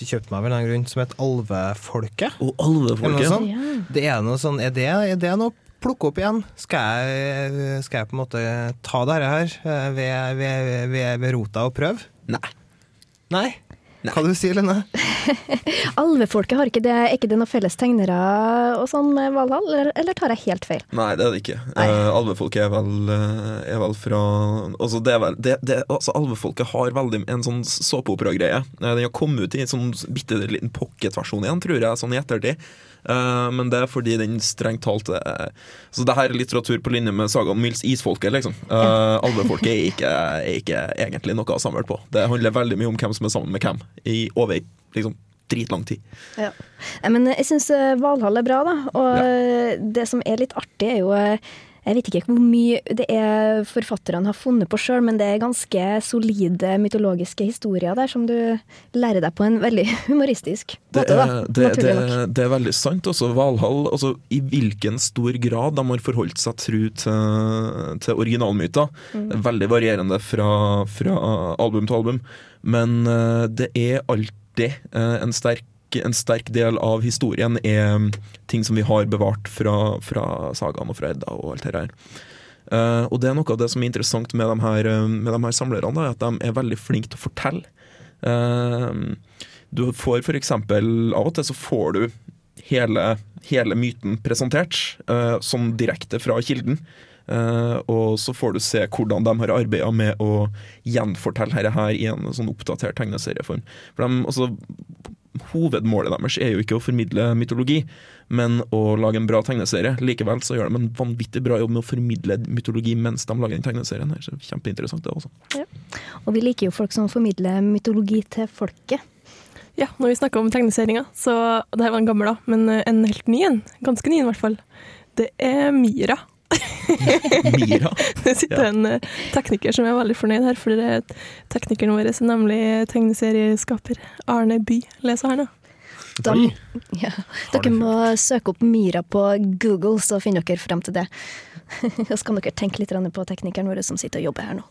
kjøpte 0.09 0.33
meg 0.33 0.37
av 0.37 0.43
en 0.43 0.49
eller 0.49 0.57
annen 0.57 0.69
grunn, 0.69 0.85
som 0.91 1.03
het 1.03 1.15
Alvefolket. 1.19 2.39
Noe 2.43 2.55
alvefolket. 2.65 3.31
sånt. 3.31 3.49
Ja. 3.49 3.79
Det 3.89 4.05
er 4.09 4.21
noe 4.25 4.39
sånn 4.41 4.61
Er 4.63 4.73
det, 4.75 4.87
er 4.89 5.19
det 5.19 5.33
noe 5.39 5.55
plukke 5.83 6.09
opp 6.09 6.19
igjen? 6.21 6.43
Skal 6.59 7.09
jeg, 7.09 7.79
skal 7.87 8.03
jeg 8.03 8.11
på 8.11 8.17
en 8.17 8.23
måte 8.23 8.43
ta 8.85 9.03
dette 9.09 9.31
her 9.33 9.57
eh, 9.63 9.89
ved, 9.95 10.39
ved, 10.39 10.69
ved, 10.93 11.09
ved 11.23 11.35
rota 11.37 11.65
og 11.69 11.75
prøve? 11.79 12.05
Nei. 12.29 12.43
Nei? 13.33 13.49
Nei. 13.99 14.13
Hva 14.15 14.21
du 14.23 14.31
sier 14.37 14.55
Lene? 14.55 14.77
Alvefolket, 15.99 16.55
har 16.55 16.69
ikke 16.69 16.81
det, 16.83 16.93
er 16.93 17.15
ikke 17.17 17.27
det 17.27 17.35
noen 17.35 17.49
felles 17.49 17.75
tegnere 17.79 18.15
og 18.79 18.85
sånn 18.87 19.09
med 19.15 19.33
Valhall, 19.35 19.65
eller, 19.67 19.89
eller 19.99 20.15
tar 20.15 20.31
jeg 20.31 20.45
helt 20.45 20.67
feil? 20.69 20.85
Nei, 20.95 21.09
det 21.19 21.25
er 21.25 21.35
det 21.35 21.41
ikke. 21.43 21.57
Uh, 21.75 22.07
alvefolket 22.15 22.63
er 22.63 22.71
vel, 22.71 23.11
eh, 23.11 23.73
er 23.73 23.81
vel 23.83 23.95
fra 23.99 24.21
Altså, 24.79 25.01
det 25.03 25.15
er 25.17 25.19
vel 25.23 25.35
det, 25.35 25.57
det, 25.67 25.81
altså, 25.91 26.15
Alvefolket 26.15 26.71
har 26.71 26.95
veldig 26.95 27.25
en 27.27 27.43
sånn 27.43 27.59
såpeopera-greie. 27.67 28.61
Eh, 28.63 28.87
den 28.87 29.03
har 29.03 29.11
kommet 29.15 29.49
ut 29.49 29.59
i 29.59 29.65
en 29.65 29.73
sånn 29.73 29.91
bitte 30.15 30.39
liten 30.45 30.71
pocketversjon 30.71 31.43
igjen, 31.43 31.59
tror 31.67 31.83
jeg, 31.83 31.99
sånn 31.99 32.15
i 32.15 32.21
ettertid. 32.21 32.69
Eh, 33.03 33.47
men 33.55 33.71
det 33.71 33.83
er 33.83 33.91
fordi 33.91 34.17
den 34.19 34.39
strengt 34.43 34.83
talt 34.83 35.09
er 35.13 35.53
Så 35.95 36.05
det 36.07 36.15
her 36.17 36.29
er 36.29 36.37
litteratur 36.37 36.81
på 36.83 36.93
linje 36.93 37.13
med 37.15 37.31
saga 37.31 37.53
om 37.53 37.61
Mils 37.61 37.83
Isfolket, 37.87 38.33
liksom. 38.35 38.55
Uh, 38.71 39.17
Alvefolket 39.25 39.71
er 39.71 39.87
ikke, 39.91 40.11
er 40.11 40.59
ikke 40.59 40.83
egentlig 40.97 41.37
noe 41.39 41.55
å 41.55 41.61
samle 41.61 41.85
på. 41.87 41.99
Det 42.13 42.27
handler 42.29 42.55
veldig 42.55 42.77
mye 42.79 42.91
om 42.91 42.99
hvem 42.99 43.15
som 43.15 43.27
er 43.27 43.33
sammen 43.33 43.55
med 43.55 43.63
hvem, 43.63 43.81
i 44.03 44.27
over 44.35 44.61
liksom 44.95 45.15
dritlang 45.49 45.81
tid. 45.89 46.03
Ja. 46.37 46.51
Men 47.09 47.25
jeg 47.31 47.47
syns 47.47 47.71
Valhall 48.01 48.37
er 48.37 48.45
bra, 48.45 48.59
da. 48.67 48.75
Og 48.93 49.07
ja. 49.17 49.79
det 49.97 50.05
som 50.11 50.21
er 50.29 50.43
litt 50.43 50.53
artig, 50.59 50.91
er 50.91 50.99
jo 51.01 51.09
eh, 51.17 51.41
Jeg 51.85 51.97
vet 51.97 52.09
ikke 52.09 52.21
hvor 52.27 52.41
mye 52.41 52.79
det 52.85 53.05
er 53.11 53.63
forfatterne 53.67 54.29
har 54.29 54.37
funnet 54.37 54.69
på 54.71 54.79
sjøl, 54.81 55.01
men 55.05 55.19
det 55.19 55.27
er 55.27 55.41
ganske 55.41 55.85
solide 56.05 56.75
mytologiske 56.81 57.47
historier 57.47 57.97
der 57.97 58.11
som 58.11 58.25
du 58.29 58.35
lærer 58.97 59.23
deg 59.23 59.35
på 59.37 59.47
en 59.47 59.59
veldig 59.63 59.85
humoristisk 60.09 60.75
Det 60.93 61.03
måte, 61.03 61.17
da. 61.17 61.27
er, 61.27 61.47
det, 61.47 61.69
det, 61.79 61.95
nok. 61.95 62.35
det 62.35 62.45
er 62.45 62.53
veldig 62.55 62.75
sant. 62.75 63.09
Også 63.09 63.31
Valhall, 63.37 63.85
altså, 63.93 64.13
I 64.33 64.41
hvilken 64.51 64.99
stor 65.01 65.39
grad 65.41 65.79
de 65.79 65.87
har 65.91 66.03
forholdt 66.03 66.41
seg 66.41 66.59
tru 66.59 66.81
til, 67.03 67.95
til 68.03 68.21
originalmyter. 68.25 68.91
Mm. 69.13 69.31
Veldig 69.45 69.71
varierende 69.71 70.19
fra, 70.23 70.51
fra 70.89 71.17
album 71.61 71.89
til 71.89 71.99
album. 72.01 72.21
Men 72.61 73.01
eh, 73.07 73.45
det 73.47 73.71
er 73.77 74.03
alltid 74.11 74.79
eh, 74.91 75.17
en 75.23 75.35
sterk 75.35 75.63
en 75.97 76.15
sterk 76.15 76.51
del 76.53 76.77
av 76.83 77.01
historien 77.05 77.57
er 77.63 77.95
mm, 77.97 78.09
ting 78.51 78.65
som 78.65 78.77
vi 78.77 78.85
har 78.85 79.09
bevart 79.09 79.49
fra, 79.49 79.97
fra 80.05 80.25
sagaen 80.57 80.91
og 80.91 80.99
fra 80.99 81.13
Edda 81.13 81.33
og 81.33 81.55
alt 81.55 81.65
det 81.65 81.75
her. 81.75 81.93
Uh, 82.69 83.05
og 83.09 83.17
det 83.21 83.31
er 83.31 83.37
noe 83.37 83.49
av 83.49 83.57
det 83.57 83.71
som 83.73 83.81
er 83.81 83.89
interessant 83.89 84.33
med 84.37 84.45
de 84.51 84.61
her, 84.61 84.85
eh, 84.85 85.07
med 85.09 85.33
de 85.33 85.41
her 85.41 85.55
samlerne, 85.57 85.89
da, 85.95 86.11
at 86.13 86.21
de 86.21 86.45
er 86.45 86.53
veldig 86.53 86.77
flinke 86.77 87.09
til 87.09 87.17
å 87.17 87.25
fortelle. 87.25 87.65
Uh, 88.21 89.15
du 89.73 89.87
får 89.93 90.35
eksempel, 90.37 91.13
av 91.17 91.31
og 91.31 91.37
til 91.37 91.49
så 91.49 91.57
får 91.57 91.97
du 91.97 92.01
hele, 92.69 93.05
hele 93.49 93.77
myten 93.77 94.19
presentert, 94.21 94.77
uh, 95.09 95.39
som 95.41 95.71
direkte 95.81 96.21
fra 96.21 96.37
kilden. 96.45 96.77
Eh, 97.29 97.77
og 97.85 98.17
så 98.17 98.33
får 98.33 98.55
du 98.55 98.59
se 98.63 98.81
hvordan 98.89 99.25
de 99.27 99.35
har 99.43 99.53
arbeida 99.53 99.89
med 99.93 100.21
å 100.23 100.47
gjenfortelle 100.87 101.53
dette 101.53 101.75
her 101.75 101.93
i 101.93 102.07
en 102.09 102.31
sånn 102.33 102.49
oppdatert 102.49 102.97
tegneserieform. 102.97 103.61
For 103.93 104.05
de, 104.05 104.23
altså, 104.25 104.47
Hovedmålet 105.51 106.09
deres 106.15 106.37
er 106.41 106.55
jo 106.55 106.63
ikke 106.63 106.79
å 106.79 106.81
formidle 106.81 107.27
mytologi, 107.37 107.83
men 108.33 108.63
å 108.75 108.95
lage 108.99 109.19
en 109.21 109.27
bra 109.29 109.41
tegneserie. 109.45 109.95
Likevel 110.01 110.41
så 110.45 110.57
gjør 110.57 110.71
de 110.71 110.79
en 110.81 110.89
vanvittig 110.97 111.43
bra 111.45 111.59
jobb 111.61 111.75
med 111.75 111.83
å 111.83 111.85
formidle 111.85 112.39
mytologi 112.49 112.95
mens 112.97 113.27
de 113.29 113.37
lager 113.37 113.55
den 113.57 113.65
tegneserien. 113.65 114.09
her, 114.09 114.25
så 114.25 114.33
Kjempeinteressant 114.49 115.05
det 115.05 115.13
også. 115.13 115.29
Og 116.25 116.33
vi 116.33 116.43
liker 116.43 116.69
jo 116.69 116.75
folk 116.75 116.95
som 116.95 117.09
formidler 117.11 117.61
mytologi 117.65 118.23
til 118.25 118.49
folket. 118.49 119.05
Ja, 119.79 119.87
når 120.01 120.11
vi 120.11 120.19
snakker 120.19 120.41
om 120.41 120.49
tegneseringer, 120.51 121.05
så 121.15 121.33
det 121.71 121.85
her 121.85 121.93
var 121.93 122.01
en 122.01 122.09
gammel, 122.09 122.33
da, 122.33 122.49
men 122.49 122.65
en 122.81 123.05
helt 123.05 123.29
ny 123.31 123.45
en. 123.47 123.61
Ganske 123.85 124.11
ny, 124.11 124.19
en, 124.19 124.27
i 124.27 124.31
hvert 124.33 124.41
fall. 124.41 124.59
Det 125.19 125.29
er 125.39 125.69
Mira. 125.75 126.17
Mira. 127.59 127.91
Det 128.23 128.35
sitter 128.37 128.63
Ja. 128.63 128.69
en 128.71 128.85
eh, 128.85 128.99
tekniker 129.33 129.75
som 129.75 129.85
er 129.85 129.93
veldig 129.97 130.15
fornøyd 130.17 130.47
her, 130.49 130.57
for 130.59 130.73
det 130.75 130.87
er 130.97 131.03
teknikeren 131.53 131.93
vår, 131.95 132.11
som 132.17 132.29
nemlig 132.31 132.59
tegneserieskaper 132.91 133.99
Arne 134.27 134.59
By. 134.65 134.81
leser 135.05 135.33
her 135.33 135.43
nå. 135.43 135.47
Da, 136.19 136.33
ja, 136.99 137.11
dere 137.53 137.69
må 137.71 137.93
søke 138.19 138.51
opp 138.51 138.63
Mira 138.65 138.99
på 139.07 139.21
Google, 139.61 140.01
så 140.03 140.17
finner 140.19 140.43
dere 140.43 140.59
frem 140.59 140.81
til 140.83 140.97
det. 140.97 141.05
Og 142.09 142.13
så 142.15 142.21
kan 142.27 142.39
dere 142.39 142.53
tenke 142.55 142.81
litt 142.81 142.93
på 143.13 143.25
teknikeren 143.29 143.69
vår 143.69 143.81
som 143.85 143.99
sitter 143.99 144.21
og 144.21 144.29
jobber 144.31 144.47
her 144.49 144.59
nå. 144.59 144.65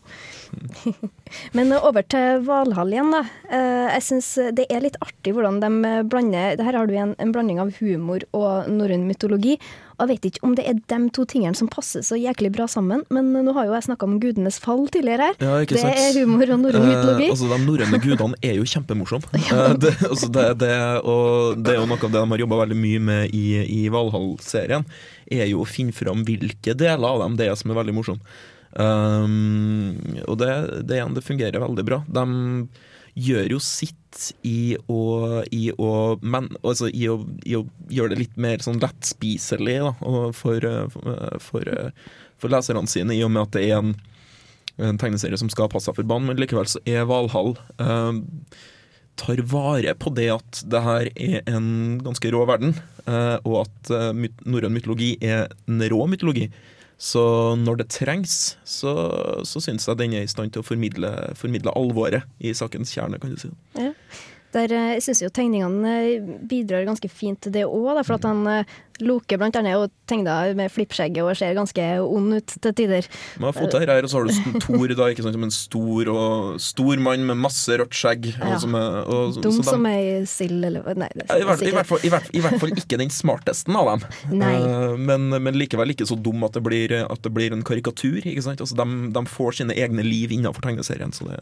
Men 1.57 1.73
over 1.77 2.05
til 2.09 2.41
Valhall 2.47 2.93
igjen, 2.95 3.11
da. 3.13 3.23
Eh, 3.49 3.89
Jeg 3.95 4.05
syns 4.07 4.31
det 4.57 4.65
er 4.69 4.83
litt 4.85 4.97
artig 5.03 5.35
hvordan 5.35 5.61
de 5.63 5.69
blander 6.09 6.57
det 6.57 6.65
Her 6.65 6.79
har 6.79 6.89
du 6.89 6.95
en, 6.97 7.15
en 7.19 7.35
blanding 7.35 7.61
av 7.61 7.75
humor 7.79 8.25
og 8.33 8.69
norrøn 8.71 9.07
mytologi. 9.09 9.57
Og 9.99 10.07
jeg 10.07 10.15
vet 10.15 10.27
ikke 10.29 10.45
om 10.47 10.53
det 10.55 10.63
er 10.63 10.77
de 10.79 10.97
to 11.11 11.25
tingene 11.27 11.57
som 11.59 11.67
passer 11.71 12.03
så 12.07 12.15
jæklig 12.15 12.53
bra 12.55 12.69
sammen, 12.71 13.01
men 13.11 13.33
nå 13.35 13.51
har 13.57 13.67
jo 13.67 13.73
jeg 13.75 13.89
snakka 13.89 14.07
om 14.07 14.15
gudenes 14.23 14.55
fall 14.63 14.85
tidligere 14.87 15.27
her. 15.27 15.39
Ja, 15.43 15.57
det 15.67 15.81
er 15.83 16.19
humor 16.21 16.53
og 16.55 16.61
norrøn 16.63 16.85
mytologi. 16.87 17.27
Eh, 17.27 17.33
altså, 17.35 17.49
De 17.51 17.59
norrøne 17.65 17.99
gudene 18.05 18.39
er 18.39 18.55
jo 18.61 18.67
kjempemorsomme. 18.71 19.27
Eh, 19.35 19.73
det, 19.83 19.91
altså, 20.07 20.31
det, 20.31 20.45
det, 20.63 20.71
og 21.03 21.59
det 21.59 21.75
er 21.75 21.81
jo 21.81 21.89
noe 21.91 21.99
av 21.99 22.07
det 22.07 22.15
de 22.15 22.25
har 22.31 22.43
jobba 22.45 22.61
veldig 22.63 22.79
mye 22.79 23.03
med 23.09 23.35
i, 23.35 23.45
i 23.81 23.81
Valhall-serien. 23.91 24.87
Er 25.29 25.45
jo 25.49 25.63
å 25.63 25.69
finne 25.69 25.95
fram 25.95 26.23
hvilke 26.27 26.73
deler 26.77 27.05
av 27.05 27.23
dem 27.23 27.37
det 27.39 27.49
er 27.49 27.57
som 27.59 27.71
er 27.71 27.79
veldig 27.81 27.97
morsomme. 27.97 28.37
Um, 28.69 29.97
og 30.27 30.37
det, 30.41 30.51
det, 30.89 31.01
det 31.15 31.25
fungerer 31.25 31.61
veldig 31.61 31.85
bra. 31.87 32.03
De 32.05 32.25
gjør 33.19 33.55
jo 33.55 33.59
sitt 33.63 34.33
i 34.47 34.77
å, 34.89 35.01
i 35.53 35.69
å, 35.73 35.91
men, 36.21 36.49
altså, 36.61 36.89
i 36.89 37.07
å, 37.11 37.19
i 37.45 37.57
å 37.57 37.65
gjøre 37.91 38.13
det 38.13 38.21
litt 38.23 38.39
mer 38.41 38.63
sånn 38.63 38.81
lettspiselig 38.81 39.79
da, 39.85 39.93
for, 40.35 40.65
eh, 40.65 40.99
for, 41.43 41.69
eh, 41.69 42.13
for 42.39 42.53
leserne 42.53 42.85
sine, 42.89 43.15
i 43.15 43.23
og 43.25 43.33
med 43.33 43.47
at 43.47 43.57
det 43.57 43.65
er 43.67 43.79
en, 43.79 43.93
en 44.79 44.99
tegneserie 45.01 45.39
som 45.41 45.51
skal 45.51 45.71
passe 45.71 45.93
for 45.95 46.07
barn, 46.07 46.27
men 46.29 46.39
likevel 46.39 46.69
så 46.69 46.81
er 46.89 47.07
Valhall 47.09 47.55
eh, 47.81 48.21
tar 49.19 49.41
vare 49.51 49.93
på 49.99 50.11
det 50.15 50.29
at 50.33 50.63
det 50.71 50.81
her 50.85 51.09
er 51.13 51.51
en 51.51 51.99
ganske 52.03 52.31
rå 52.33 52.45
verden, 52.49 52.73
eh, 53.05 53.37
og 53.43 53.65
at 53.65 53.93
eh, 53.95 54.25
norrøn 54.45 54.75
mytologi 54.75 55.13
er 55.21 55.49
en 55.69 55.83
rå 55.91 56.05
mytologi. 56.09 56.49
Så 56.99 57.21
når 57.55 57.79
det 57.79 57.91
trengs, 57.95 58.57
så, 58.67 58.91
så 59.47 59.61
syns 59.63 59.87
jeg 59.87 59.99
den 60.01 60.17
er 60.19 60.25
i 60.25 60.31
stand 60.31 60.51
til 60.51 60.63
å 60.63 60.67
formidle, 60.67 61.13
formidle 61.39 61.71
alvoret 61.79 62.27
i 62.43 62.51
sakens 62.55 62.91
kjerne, 62.95 63.21
kan 63.21 63.31
du 63.31 63.39
si. 63.39 63.51
Ja. 63.79 63.93
Der, 64.55 64.71
eh, 64.73 64.93
jeg 64.97 65.05
syns 65.05 65.23
jo 65.23 65.31
tegningene 65.31 66.39
bidrar 66.49 66.87
ganske 66.87 67.11
fint 67.11 67.39
til 67.45 67.55
det 67.55 67.67
òg, 67.67 68.01
for 68.01 68.17
at 68.17 68.27
han 68.27 68.65
Loke 69.05 69.37
blant 69.39 69.55
annet 69.59 69.73
er 69.73 69.77
jo 69.77 69.87
tegna 70.09 70.35
med 70.57 70.71
flippskjegget 70.73 71.23
og 71.23 71.37
ser 71.37 71.55
ganske 71.57 71.85
ond 72.03 72.35
ut 72.39 72.55
til 72.65 72.75
tider. 72.75 73.07
Man 73.39 73.49
har 73.49 73.57
fått 73.57 73.75
det 73.75 73.87
her, 73.87 74.05
og 74.05 74.11
så 74.11 74.19
har 74.19 74.27
du 74.27 74.59
Tor, 74.63 74.93
da, 74.93 75.09
ikke 75.13 75.25
sant, 75.25 75.37
som 75.37 75.45
en 75.45 75.53
stor, 75.53 76.11
og, 76.13 76.59
stor 76.63 77.03
mann 77.03 77.25
med 77.27 77.39
masse 77.39 77.77
rødt 77.79 77.95
skjegg. 77.95 78.29
Ja. 78.33 78.53
Og 78.53 78.63
som 78.65 78.77
er, 78.79 78.97
og, 79.05 79.39
Dum 79.43 79.59
som 79.65 79.87
ei 79.89 80.25
sild, 80.29 80.63
eller 80.65 80.87
Nei, 80.99 81.09
det 81.15 81.25
er, 81.27 81.39
I 81.39 81.45
er 81.45 81.49
hvert, 81.49 81.63
i, 81.63 81.73
hvert 81.75 81.89
fall, 81.89 82.03
i, 82.03 82.11
hvert, 82.11 82.31
I 82.33 82.43
hvert 82.43 82.61
fall 82.61 82.73
ikke 82.75 82.99
den 83.01 83.13
smartesten 83.13 83.79
av 83.79 83.93
dem. 83.93 84.07
Eh, 84.49 84.95
men, 84.97 85.27
men 85.43 85.57
likevel 85.57 85.93
ikke 85.93 86.07
så 86.09 86.15
dum 86.17 86.41
at 86.47 86.55
det 86.55 86.61
blir, 86.65 86.91
at 87.03 87.21
det 87.23 87.31
blir 87.33 87.53
en 87.53 87.61
karikatur. 87.65 88.17
Ikke 88.23 88.41
sant? 88.43 88.61
Altså, 88.63 88.75
de, 88.79 89.09
de 89.13 89.23
får 89.29 89.59
sine 89.59 89.75
egne 89.77 90.03
liv 90.05 90.33
innenfor 90.33 90.63
tegneserien. 90.65 91.13
Så 91.15 91.27
det, 91.27 91.37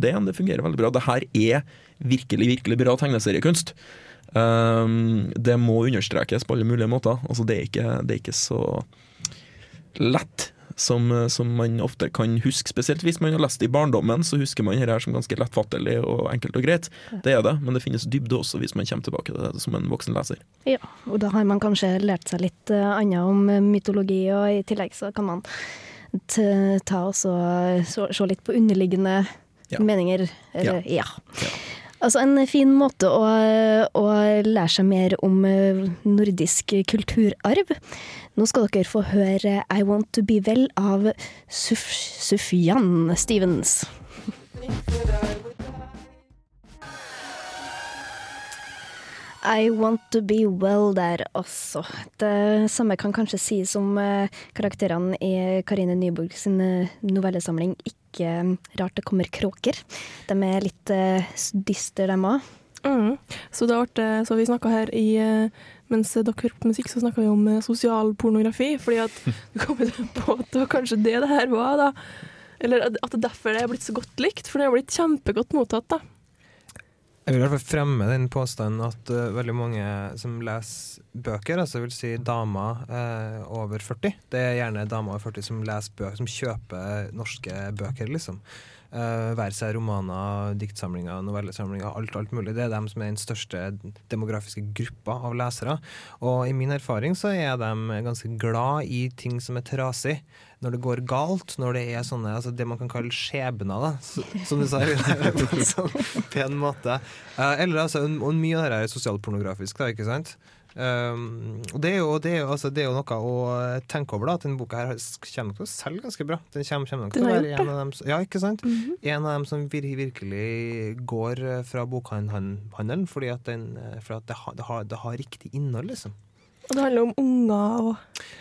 det, 0.00 0.14
det 0.28 0.36
fungerer 0.36 0.64
veldig 0.64 0.80
bra. 0.80 0.92
Det 0.94 1.04
her 1.06 1.26
er 1.28 1.66
virkelig, 1.98 2.52
virkelig 2.54 2.78
bra 2.80 2.96
tegneseriekunst. 3.00 3.74
Um, 4.36 5.30
det 5.36 5.56
må 5.60 5.80
understrekes 5.86 6.44
på 6.44 6.54
alle 6.56 6.66
mulige 6.68 6.88
måter. 6.90 7.16
Altså, 7.28 7.46
det, 7.48 7.56
er 7.56 7.68
ikke, 7.70 7.88
det 8.04 8.14
er 8.16 8.20
ikke 8.22 8.36
så 8.36 8.60
lett 9.98 10.50
som, 10.78 11.08
som 11.32 11.48
man 11.58 11.80
ofte 11.82 12.06
kan 12.14 12.36
huske. 12.44 12.70
Spesielt 12.70 13.02
hvis 13.02 13.18
man 13.24 13.32
har 13.34 13.40
lest 13.42 13.58
det 13.58 13.66
i 13.66 13.72
barndommen, 13.74 14.22
så 14.22 14.38
husker 14.38 14.62
man 14.62 14.76
dette 14.78 14.92
her 14.94 15.02
som 15.02 15.16
ganske 15.16 15.38
lettfattelig 15.40 15.96
og 16.04 16.28
enkelt 16.30 16.54
og 16.60 16.62
greit. 16.68 16.86
Det 17.24 17.32
er 17.34 17.42
det, 17.42 17.56
men 17.64 17.74
det 17.74 17.82
finnes 17.82 18.04
dybde 18.06 18.38
også 18.38 18.60
hvis 18.62 18.76
man 18.78 18.86
kommer 18.86 19.08
tilbake 19.08 19.32
til 19.34 19.42
det 19.42 19.64
som 19.64 19.74
en 19.74 19.88
voksen 19.90 20.14
leser. 20.14 20.38
Ja, 20.68 20.78
og 21.10 21.18
da 21.24 21.32
har 21.34 21.48
man 21.48 21.58
kanskje 21.64 21.96
lært 22.04 22.30
seg 22.30 22.44
litt 22.46 22.70
eh, 22.70 22.84
annet 22.94 23.26
om 23.26 23.48
eh, 23.50 23.58
mytologi, 23.64 24.20
og 24.30 24.60
i 24.60 24.62
tillegg 24.70 24.94
så 24.94 25.10
kan 25.16 25.26
man 25.32 25.42
ta 26.38 27.00
og 27.08 27.16
se 27.18 28.30
litt 28.30 28.44
på 28.46 28.54
underliggende 28.56 29.24
Ja. 29.68 29.82
meninger. 29.84 30.22
Eller, 30.56 30.78
ja. 30.88 31.04
Altså 31.98 32.20
en 32.22 32.38
fin 32.46 32.70
måte 32.78 33.08
å, 33.10 33.22
å 33.98 34.04
lære 34.46 34.70
seg 34.70 34.86
mer 34.86 35.16
om 35.26 35.40
eh, 35.48 35.80
nordisk 36.06 36.76
kulturarv. 36.86 37.72
Nå 38.38 38.46
skal 38.46 38.68
dere 38.70 38.86
få 38.86 39.02
høre 39.10 39.64
I 39.66 39.82
Want 39.82 40.12
To 40.14 40.22
Be 40.22 40.38
Well 40.46 40.68
av 40.78 41.10
Suf 41.50 41.82
Sufjan 41.90 43.10
Stevens. 43.18 43.80
I 49.48 49.70
Want 49.74 50.00
To 50.14 50.22
Be 50.22 50.44
Well 50.46 50.94
der 50.94 51.24
også. 51.34 51.82
Det 52.20 52.70
samme 52.70 52.94
kan 53.00 53.14
kanskje 53.16 53.42
sies 53.42 53.74
om 53.78 53.98
eh, 53.98 54.30
karakterene 54.54 55.18
i 55.18 55.62
Karine 55.66 55.98
Nyborg 55.98 56.34
sin 56.36 56.60
eh, 56.62 56.98
novellesamling 57.06 57.74
Ikke 57.82 58.07
eh, 58.24 58.54
rart 58.80 58.96
det 58.98 59.06
kommer 59.08 59.28
kråker. 59.30 59.78
De 60.28 60.38
er 60.48 60.64
litt 60.66 60.94
uh, 60.94 61.36
dyster, 61.52 62.10
dem 62.10 62.26
òg. 62.28 62.54
Mm. 62.86 63.16
Så, 63.50 63.66
det 63.66 63.76
ble, 63.94 64.06
så 64.26 64.36
vi 64.38 64.46
snakka 64.46 64.70
her 64.70 64.92
i 64.94 65.08
eh, 65.18 65.66
Mens 65.88 66.12
dere 66.12 66.34
hørte 66.36 66.60
på 66.60 66.68
musikk, 66.68 66.90
så 66.92 67.00
snakka 67.00 67.22
vi 67.22 67.30
om 67.30 67.46
eh, 67.48 67.62
sosial 67.64 68.12
pornografi. 68.20 68.74
Fordi 68.80 69.00
at 69.06 69.22
du 69.54 69.62
kom 69.62 69.78
på 69.78 70.36
at 70.36 70.50
det 70.52 70.60
var 70.60 70.72
kanskje 70.76 71.00
det 71.00 71.16
det 71.24 71.30
her 71.30 71.48
var, 71.52 71.80
da. 71.80 71.88
Eller 72.60 72.88
at 72.88 72.94
det 72.98 73.20
er 73.20 73.24
derfor 73.28 73.54
det 73.54 73.62
er 73.62 73.70
blitt 73.70 73.86
så 73.86 73.94
godt 73.96 74.22
likt. 74.22 74.50
For 74.50 74.60
det 74.60 74.68
har 74.68 74.76
blitt 74.76 74.94
kjempegodt 74.94 75.56
mottatt, 75.56 75.88
da. 75.94 76.02
Jeg 77.28 77.34
vil 77.36 77.42
i 77.42 77.44
hvert 77.44 77.58
fall 77.58 77.68
fremme 77.74 78.06
den 78.08 78.22
påstanden 78.32 78.80
at 78.86 79.10
uh, 79.12 79.34
veldig 79.36 79.52
mange 79.52 79.88
som 80.16 80.38
leser 80.40 81.02
bøker, 81.12 81.60
altså 81.60 81.82
vil 81.82 81.92
si 81.92 82.14
damer 82.24 82.78
uh, 82.88 83.42
over 83.52 83.84
40, 83.84 84.14
det 84.32 84.40
er 84.40 84.56
gjerne 84.62 84.86
damer 84.88 85.12
over 85.12 85.26
40 85.26 85.44
som 85.44 85.58
leser 85.60 85.92
bøker, 85.98 86.16
som 86.22 86.30
kjøper 86.32 87.10
norske 87.12 87.58
bøker, 87.76 88.08
liksom. 88.16 88.40
Uh, 88.88 89.34
være 89.36 89.52
seg 89.52 89.74
romaner, 89.76 90.54
diktsamlinger, 90.56 91.20
novellesamlinger, 91.26 91.90
alt, 91.92 92.14
alt 92.16 92.30
mulig. 92.32 92.54
Det 92.56 92.62
er 92.64 92.70
dem 92.72 92.86
som 92.88 93.02
er 93.04 93.10
den 93.10 93.20
største 93.20 93.60
demografiske 94.08 94.62
gruppa 94.78 95.18
av 95.28 95.36
lesere. 95.36 95.74
Og 96.24 96.46
i 96.48 96.54
min 96.56 96.72
erfaring 96.72 97.12
så 97.18 97.34
er 97.36 97.58
de 97.60 98.00
ganske 98.06 98.30
glad 98.40 98.88
i 98.88 99.02
ting 99.12 99.42
som 99.44 99.60
er 99.60 99.66
trasig. 99.68 100.16
Når 100.64 100.74
det 100.74 100.80
går 100.82 101.04
galt, 101.06 101.58
når 101.60 101.76
det 101.76 101.84
er 101.92 102.06
sånne 102.06 102.32
altså 102.34 102.50
det 102.50 102.64
man 102.66 102.80
kan 102.80 102.88
kalle 102.90 103.12
skjebner, 103.14 103.84
da, 103.84 103.92
som 104.48 104.64
du 104.64 104.66
sa, 104.66 104.80
på 105.36 105.50
en 105.52 105.68
sånn 105.68 105.92
pen 106.32 106.56
måte. 106.58 106.96
Uh, 107.36 107.60
eller 107.60 107.84
altså, 107.84 108.06
og 108.08 108.40
mye 108.40 108.56
av 108.56 108.72
det 108.72 108.80
er 108.86 108.94
sosialpornografisk, 108.96 109.84
da, 109.84 109.92
ikke 109.92 110.08
sant? 110.08 110.38
Um, 110.78 111.58
og 111.74 111.80
det 111.82 111.90
er, 111.90 111.96
jo, 111.98 112.10
det, 112.22 112.32
er 112.36 112.42
jo, 112.44 112.50
altså, 112.54 112.68
det 112.70 112.84
er, 112.84 112.86
jo, 112.86 112.94
noe 112.94 113.16
å 113.18 113.80
tenke 113.90 114.14
over, 114.14 114.28
da, 114.30 114.34
at 114.38 114.44
denne 114.46 114.60
boka 114.60 114.78
her 114.78 114.92
kommer 114.94 115.48
nok 115.50 115.58
til 115.58 115.66
å 115.66 115.70
selge 115.72 116.04
ganske 116.04 116.26
bra. 116.28 116.38
Den 116.54 116.66
kommer, 116.68 116.90
kommer 116.92 117.08
nok 117.08 117.16
til 117.16 117.26
å 117.26 117.32
være 117.32 117.50
en 117.56 117.72
av 117.72 117.80
dem 117.80 117.90
Ja, 118.06 118.20
ikke 118.22 118.38
sant? 118.42 118.62
Mm 118.62 118.76
-hmm. 118.76 118.94
En 119.02 119.26
av 119.26 119.32
dem 119.32 119.46
som 119.46 119.68
vir 119.68 119.88
virkelig 119.98 120.96
går 121.02 121.64
fra 121.64 121.84
bokhandelen, 121.84 123.06
fordi 123.06 123.28
at, 123.28 123.44
den, 123.46 123.78
fordi 124.00 124.16
at 124.16 124.28
det, 124.28 124.36
har, 124.36 124.54
det, 124.54 124.64
har, 124.64 124.84
det, 124.84 124.98
har, 124.98 125.12
riktig 125.12 125.50
innhold, 125.52 125.86
liksom. 125.86 126.12
Og 126.70 126.76
det 126.76 126.82
handler 126.82 127.02
om 127.02 127.14
unger 127.16 127.80
og 127.80 127.96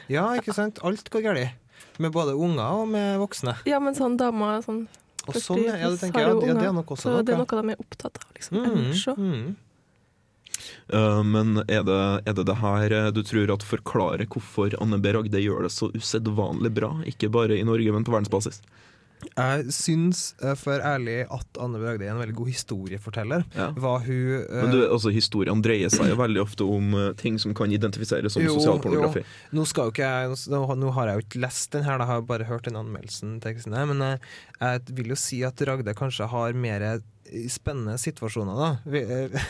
Ja, 0.10 0.34
ikke 0.34 0.54
sant. 0.54 0.80
Alt 0.84 1.10
går 1.10 1.22
galt. 1.22 1.50
Med 1.98 2.12
både 2.12 2.36
unger 2.36 2.64
og 2.64 2.88
med 2.88 3.18
voksne. 3.18 3.56
Ja, 3.66 3.80
men 3.80 3.96
sånn 3.96 4.18
damer 4.18 4.62
sånn 4.62 4.88
og 5.28 5.36
sånn, 5.36 5.64
ja, 5.66 5.90
det 5.90 6.00
tenker 6.00 6.22
jeg, 6.22 6.36
ja, 6.48 6.54
det 6.54 6.68
er 6.70 6.72
nok 6.72 6.92
også 6.92 7.02
Så 7.02 7.10
noe. 7.10 7.24
det 7.24 7.34
er 7.34 7.38
noe 7.38 7.62
de 7.62 7.74
er 7.74 7.80
opptatt 7.82 8.20
av, 8.22 8.30
liksom. 8.36 8.58
Mm, 8.58 9.26
mm. 9.28 9.56
Uh, 10.94 11.22
men 11.26 11.62
er 11.68 11.84
det, 11.88 12.02
er 12.28 12.36
det 12.38 12.48
det 12.48 12.58
her 12.62 12.96
uh, 12.96 13.12
du 13.12 13.24
tror 13.28 13.54
at 13.58 13.66
forklarer 13.68 14.28
hvorfor 14.32 14.76
Anne 14.82 15.00
B. 15.04 15.12
Ragde 15.16 15.44
gjør 15.44 15.68
det 15.68 15.74
så 15.76 15.92
usedvanlig 15.96 16.74
bra? 16.78 16.94
Ikke 17.10 17.32
bare 17.34 17.58
i 17.58 17.66
Norge, 17.68 17.94
men 17.94 18.08
på 18.08 18.16
verdensbasis? 18.16 18.62
Jeg 19.34 19.74
syns 19.74 20.36
uh, 20.44 20.54
for 20.60 20.80
ærlig 20.86 21.24
at 21.34 21.60
Anne 21.60 21.82
B. 21.82 21.88
Ragde 21.88 22.06
er 22.06 22.14
en 22.14 22.22
veldig 22.22 22.38
god 22.38 22.52
historieforteller. 22.54 23.44
Ja. 23.58 23.72
Hun 23.74 24.46
Men 24.46 24.72
du, 24.76 24.80
altså, 24.86 25.12
historiene 25.14 25.66
dreier 25.66 25.92
seg 25.94 26.12
jo 26.14 26.20
veldig 26.22 26.44
ofte 26.44 26.68
om 26.68 26.94
ting 27.20 27.42
som 27.42 27.56
kan 27.58 27.74
identifiseres 27.74 28.38
som. 28.38 28.46
Nå, 28.46 29.66
ikke 29.66 30.06
jeg, 30.06 30.40
nå, 30.54 30.64
nå 30.78 30.96
har 30.96 31.12
jeg 31.12 31.20
jo 31.20 31.28
ikke 31.28 31.44
lest 31.44 31.74
den 31.74 31.88
her, 31.88 32.00
da 32.00 32.08
har 32.10 32.22
jeg 32.22 32.30
bare 32.30 32.48
hørt 32.48 32.70
den 32.70 32.80
anmeldelsen. 32.80 33.40
Men 33.42 34.06
jeg, 34.06 34.24
jeg 34.62 34.98
vil 35.02 35.14
jo 35.16 35.20
si 35.20 35.42
at 35.48 35.66
Ragde 35.68 35.98
kanskje 35.98 36.30
har 36.32 36.56
mer 36.56 36.92
spennende 37.50 37.98
situasjoner, 37.98 38.56
da. 38.58 38.78
Vi, 38.86 39.02
eh, 39.04 39.42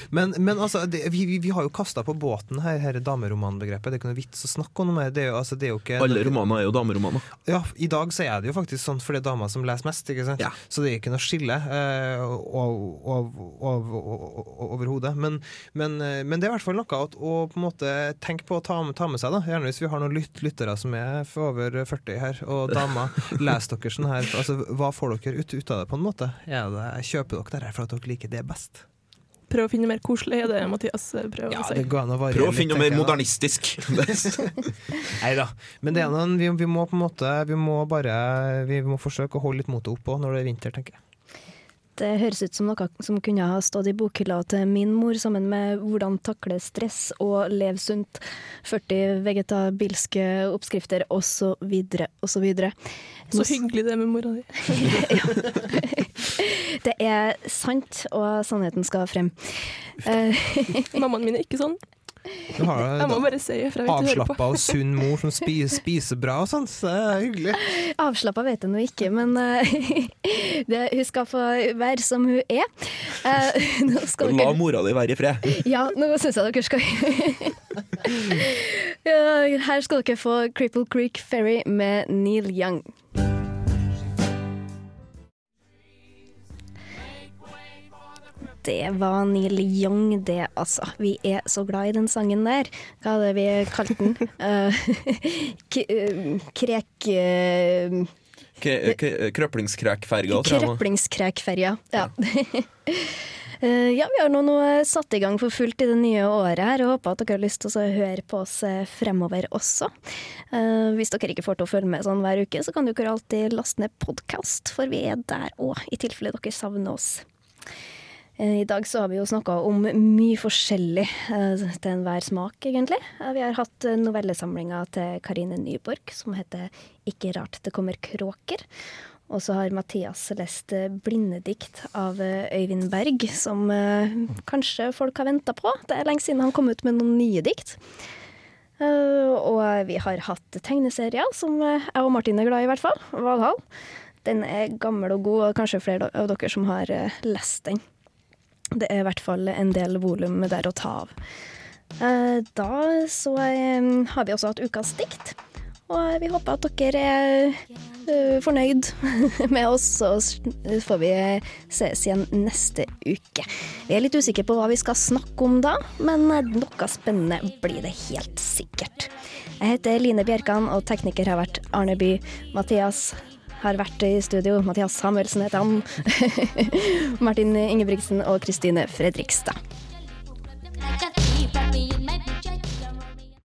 men, 0.16 0.34
men 0.38 0.58
altså, 0.58 0.84
det, 0.86 1.04
vi, 1.12 1.38
vi, 1.38 1.50
har 1.50 1.66
jo 1.66 1.72
kasta 1.74 2.04
på 2.06 2.14
båten 2.14 2.60
her, 2.64 2.78
her 2.82 2.98
dameromanbegrepet. 3.00 3.90
Det 3.90 3.96
er 3.96 4.00
ikke 4.00 4.10
noe 4.12 4.18
vits 4.18 4.44
å 4.46 4.50
snakke 4.50 4.84
om 4.84 4.94
det. 4.98 5.08
Det 5.16 5.28
jo, 5.28 5.36
altså, 5.40 5.58
det 5.58 5.72
ikke 5.74 6.00
Alle 6.04 6.24
romaner 6.26 6.60
er 6.60 6.68
jo 6.68 6.74
dameromaner. 6.76 7.24
Ja, 7.48 7.62
i 7.76 7.88
dag 7.90 8.12
så 8.14 8.26
er 8.26 8.42
det 8.42 8.50
jo 8.50 8.56
faktisk 8.56 8.82
sånn, 8.82 9.00
for 9.02 9.16
det 9.16 9.22
er 9.22 9.28
damer 9.30 9.52
som 9.52 9.64
leser 9.66 9.88
mest. 9.88 10.12
Ja. 10.40 10.52
Så 10.68 10.84
det 10.84 10.90
er 10.90 10.98
ikke 11.00 11.12
noe 11.14 11.22
skille 11.22 11.56
eh, 11.56 12.22
overhodet. 14.70 15.14
Men, 15.16 15.40
men, 15.72 15.98
eh, 16.00 16.22
men 16.26 16.40
det 16.40 16.48
er 16.48 16.52
i 16.52 16.56
hvert 16.56 16.66
fall 16.66 16.78
noe 16.78 17.00
å, 17.00 17.06
å 17.06 17.34
på 17.50 17.60
en 17.60 17.66
måte 17.66 17.94
tenke 18.24 18.46
på 18.48 18.60
å 18.60 18.64
ta, 18.64 18.78
ta 18.96 19.08
med 19.10 19.22
seg, 19.22 19.34
da. 19.34 19.42
Gjerne 19.46 19.70
hvis 19.70 19.82
vi 19.82 19.90
har 19.90 20.02
noen 20.02 20.16
lytt, 20.16 20.42
lyttere 20.44 20.76
som 20.78 20.94
er 20.98 21.24
over 21.40 21.80
40 21.88 22.20
her, 22.22 22.42
og 22.46 22.72
damer. 22.74 23.14
Les 23.46 23.70
dere 23.72 23.92
sånn 23.92 24.10
her. 24.10 24.26
Altså, 24.38 24.58
hva 24.76 24.92
får 24.94 25.16
dere 25.16 25.42
ut, 25.42 25.56
ut 25.56 25.72
av 25.74 25.82
det, 25.82 25.85
på 25.88 25.98
en 25.98 26.04
måte? 26.04 26.28
Er 26.46 26.68
det, 26.72 26.90
kjøper 27.08 27.40
dere 27.40 27.64
dette 27.66 27.72
for 27.76 27.86
at 27.86 27.94
dere 27.96 28.10
liker 28.12 28.32
det 28.32 28.44
best? 28.46 28.84
Prøv 29.46 29.68
å 29.68 29.70
finne 29.70 29.86
mer 29.86 30.00
koselig, 30.02 30.40
er 30.42 30.50
det 30.50 30.62
Mathias 30.66 31.04
eh, 31.14 31.28
prøver 31.30 31.54
Ja, 31.54 31.60
å 31.62 31.68
si. 31.68 31.76
det 31.78 31.86
går 31.90 32.00
an 32.02 32.14
å 32.16 32.18
Prøv 32.34 32.48
å 32.48 32.54
finne 32.54 32.74
noe 32.74 32.82
mer 32.82 32.96
modernistisk. 32.98 33.76
Nei 35.22 35.34
da. 35.38 35.46
Men 35.86 35.94
det 35.94 36.02
er 36.02 36.10
noen, 36.10 36.34
vi, 36.40 36.50
vi 36.50 36.66
må 36.70 36.86
på 36.90 36.98
en 36.98 37.04
måte 37.04 37.30
Vi 37.46 37.58
må 37.58 37.78
bare 37.90 38.16
Vi 38.66 38.80
må 38.86 38.98
forsøke 38.98 39.38
å 39.38 39.44
holde 39.44 39.62
litt 39.62 39.70
motet 39.70 39.92
oppe 39.94 40.18
når 40.18 40.34
det 40.34 40.40
er 40.42 40.48
vinter, 40.50 40.74
tenker 40.74 40.98
jeg. 40.98 41.02
Det 41.96 42.10
høres 42.20 42.42
ut 42.44 42.56
som 42.56 42.68
noe 42.68 42.88
som 43.00 43.20
kunne 43.24 43.46
ha 43.48 43.56
stått 43.64 43.88
i 43.88 43.94
bokhylla 43.96 44.42
til 44.50 44.66
min 44.68 44.92
mor, 44.92 45.14
sammen 45.16 45.48
med 45.48 45.80
'Hvordan 45.80 46.18
takle 46.20 46.60
stress 46.60 47.12
og 47.20 47.48
leve 47.50 47.78
sunt', 47.80 48.20
40 48.64 49.22
vegetabilske 49.24 50.52
oppskrifter 50.52 51.04
osv. 51.08 51.56
osv. 52.22 52.46
Så 53.32 53.44
hyggelig 53.48 53.84
det 53.84 53.98
med 53.98 54.08
mora 54.08 54.34
di. 54.36 54.42
Det 56.86 56.94
er 57.00 57.34
sant, 57.48 58.06
og 58.12 58.44
sannheten 58.46 58.84
skal 58.84 59.06
frem. 59.10 59.30
Mammaen 60.94 61.24
min 61.24 61.36
er 61.36 61.44
ikke 61.46 61.60
sånn. 61.60 61.76
Du 62.56 62.64
har 62.64 62.80
Jeg 63.02 63.08
må 63.10 63.18
bare 63.22 63.38
si 63.42 63.52
ifra 63.66 63.84
hvis 63.84 63.86
du 63.86 63.90
hører 64.10 64.22
avslappa 64.22 64.44
og 64.52 64.58
sunn 64.60 64.92
mor 64.96 65.16
som 65.20 65.30
spiser, 65.34 65.76
spiser 65.80 66.16
bra 66.20 66.38
og 66.44 66.48
sånn, 66.50 66.66
så 66.70 66.88
det 66.88 67.02
er 67.02 67.24
hyggelig. 67.26 67.54
Avslappa 68.02 68.44
vet 68.46 68.60
jeg 68.66 68.72
nå 68.72 68.78
ikke, 68.86 69.10
men 69.14 69.36
eh, 69.40 69.62
det, 70.70 70.82
hun 70.92 71.06
skal 71.08 71.24
få 71.30 71.42
være 71.78 72.02
som 72.04 72.26
hun 72.28 72.40
er. 72.42 72.66
Eh, 73.26 73.50
nå 73.90 74.00
skal 74.08 74.32
La 74.32 74.36
dere, 74.46 74.56
mora 74.58 74.82
di 74.86 74.94
være 74.96 75.12
i 75.16 75.18
fred. 75.18 75.36
ja, 75.68 75.82
nå 75.96 76.04
syns 76.22 76.36
jeg 76.40 76.44
dere 76.50 76.66
skal 76.66 76.80
ja, 79.06 79.16
Her 79.68 79.80
skal 79.84 80.02
dere 80.02 80.18
få 80.20 80.34
Cripple 80.56 80.86
Creek 80.90 81.20
Ferry 81.20 81.60
med 81.66 82.10
Neil 82.12 82.48
Young. 82.52 82.82
Det 88.66 88.90
var 88.98 89.24
Neil 89.30 89.60
Young, 89.62 90.08
det, 90.26 90.48
altså. 90.58 90.88
Vi 90.98 91.14
er 91.26 91.44
så 91.46 91.62
glad 91.68 91.92
i 91.92 91.96
den 92.00 92.08
sangen 92.10 92.42
der. 92.48 92.66
Hva 93.04 93.16
hadde 93.16 93.32
vi 93.38 93.46
kalt 93.70 93.94
den? 94.00 94.16
Eh, 94.42 94.80
eh, 95.86 96.40
krek... 96.56 97.06
eh, 97.12 98.00
K- 98.56 98.94
k- 98.96 99.30
Krøplingskrekferga, 99.36 100.38
tror 100.42 100.56
jeg. 100.56 100.64
nå. 100.64 100.74
Krøplingskrekferja. 100.76 101.76
Ja. 101.94 102.08
Ja, 103.64 104.04
vi 104.12 104.18
har 104.20 104.28
nå, 104.28 104.42
nå 104.44 104.54
satt 104.84 105.14
i 105.16 105.18
gang 105.22 105.38
for 105.40 105.48
fullt 105.48 105.80
i 105.80 105.86
det 105.88 105.94
nye 105.96 106.26
året 106.28 106.60
her, 106.60 106.82
og 106.84 106.90
håper 106.98 107.14
at 107.14 107.22
dere 107.22 107.36
har 107.38 107.40
lyst 107.46 107.62
til 107.64 107.72
å 107.80 107.84
høre 107.94 108.20
på 108.28 108.42
oss 108.42 108.58
fremover 108.98 109.46
også. 109.56 109.88
Hvis 110.98 111.12
dere 111.14 111.32
ikke 111.32 111.44
får 111.46 111.56
til 111.56 111.64
å 111.64 111.70
følge 111.70 111.88
med 111.94 112.04
sånn 112.04 112.20
hver 112.20 112.42
uke, 112.44 112.60
så 112.66 112.74
kan 112.76 112.84
dere 112.90 113.14
alltid 113.14 113.56
laste 113.56 113.80
ned 113.80 113.94
podkast, 114.04 114.74
for 114.76 114.92
vi 114.92 115.00
er 115.08 115.22
der 115.32 115.56
òg, 115.56 115.80
i 115.88 115.96
tilfelle 116.04 116.34
dere 116.36 116.52
savner 116.52 116.92
oss. 116.98 117.08
Eh, 118.38 118.60
I 118.60 118.64
dag 118.64 118.86
så 118.86 119.00
har 119.00 119.08
vi 119.08 119.16
jo 119.16 119.26
snakka 119.26 119.54
om 119.64 119.80
mye 119.86 120.36
forskjellig 120.36 121.06
eh, 121.32 121.62
til 121.80 121.92
enhver 121.94 122.24
smak, 122.24 122.58
egentlig. 122.68 122.98
Eh, 123.20 123.32
Vi 123.32 123.40
har 123.40 123.56
hatt 123.56 123.86
novellesamlinga 123.96 124.82
til 124.92 125.20
Karine 125.24 125.56
Nyborg 125.56 126.12
som 126.12 126.36
heter 126.36 126.68
'Ikke 127.06 127.32
rart 127.36 127.60
det 127.62 127.72
kommer 127.72 127.96
kråker'. 127.96 128.66
Og 129.30 129.40
så 129.40 129.54
har 129.54 129.70
Mathias 129.70 130.30
lest 130.36 130.68
'Blindedikt' 130.68 131.86
av 131.94 132.20
Øyvind 132.20 132.90
Berg, 132.90 133.26
som 133.30 133.68
kanskje 134.46 134.92
folk 134.94 135.16
har 135.18 135.24
venta 135.26 135.52
på. 135.52 135.72
Det 135.88 135.96
er 135.96 136.04
lenge 136.04 136.20
siden 136.20 136.40
han 136.40 136.52
kom 136.52 136.68
ut 136.68 136.84
med 136.84 136.94
noen 136.94 137.18
nye 137.18 137.42
dikt. 137.42 137.76
Og 138.78 139.86
vi 139.86 139.96
har 139.96 140.18
hatt 140.18 140.50
tegneserier, 140.62 141.26
som 141.32 141.58
jeg 141.58 141.82
og 141.96 142.12
Martin 142.12 142.38
er 142.38 142.44
glad 142.44 142.60
i, 142.60 142.64
i 142.64 142.66
hvert 142.68 142.78
fall. 142.78 143.00
Valhall. 143.10 143.56
Den 144.22 144.44
er 144.44 144.68
gammel 144.78 145.10
og 145.10 145.24
god, 145.24 145.48
og 145.48 145.54
kanskje 145.56 145.80
flere 145.82 146.10
av 146.14 146.28
dere 146.28 146.48
som 146.48 146.64
har 146.66 146.86
lest 147.24 147.64
den. 147.64 147.80
Det 148.74 148.88
er 148.90 149.02
i 149.02 149.06
hvert 149.06 149.22
fall 149.22 149.48
en 149.52 149.70
del 149.74 150.00
volum 150.02 150.40
der 150.50 150.66
å 150.66 150.74
ta 150.74 150.94
av. 151.04 151.12
Eh, 152.00 152.40
Da 152.58 152.70
så 153.08 153.36
eh, 153.38 153.90
har 154.12 154.26
vi 154.26 154.34
også 154.34 154.52
hatt 154.52 154.64
ukas 154.64 154.94
dikt. 154.98 155.36
Og 155.86 156.16
vi 156.18 156.26
håper 156.32 156.56
at 156.56 156.64
dere 156.80 156.98
er 156.98 157.44
øh, 158.10 158.40
fornøyd 158.42 158.88
med 159.54 159.68
oss, 159.68 159.84
så 160.00 160.16
får 160.82 160.98
vi 160.98 161.10
ses 161.70 162.02
igjen 162.08 162.24
neste 162.34 162.88
uke. 163.06 163.44
Vi 163.86 163.94
er 163.94 164.02
litt 164.02 164.18
usikre 164.18 164.42
på 164.48 164.56
hva 164.58 164.66
vi 164.72 164.80
skal 164.80 164.98
snakke 164.98 165.46
om 165.46 165.60
da, 165.62 165.76
men 166.02 166.26
noe 166.26 166.88
spennende 166.90 167.38
blir 167.62 167.86
det 167.86 167.94
helt 168.08 168.42
sikkert. 168.42 169.06
Jeg 169.60 169.76
heter 169.76 170.02
Line 170.02 170.26
Bjerkan, 170.26 170.66
og 170.74 170.82
tekniker 170.90 171.30
har 171.30 171.38
vært 171.38 171.62
Arne 171.70 171.94
By. 171.96 172.16
Mathias 172.52 173.12
har 173.62 173.78
vært 173.80 174.02
i 174.06 174.14
studio. 174.24 174.60
Mathias 174.66 174.96
Samuelsen 174.98 175.46
heter 175.46 175.64
han. 175.64 175.82
Martin 177.26 177.56
Ingebrigtsen 177.56 178.22
og 178.24 178.42
Kristine 178.44 178.86
Fredrikstad. 178.90 179.58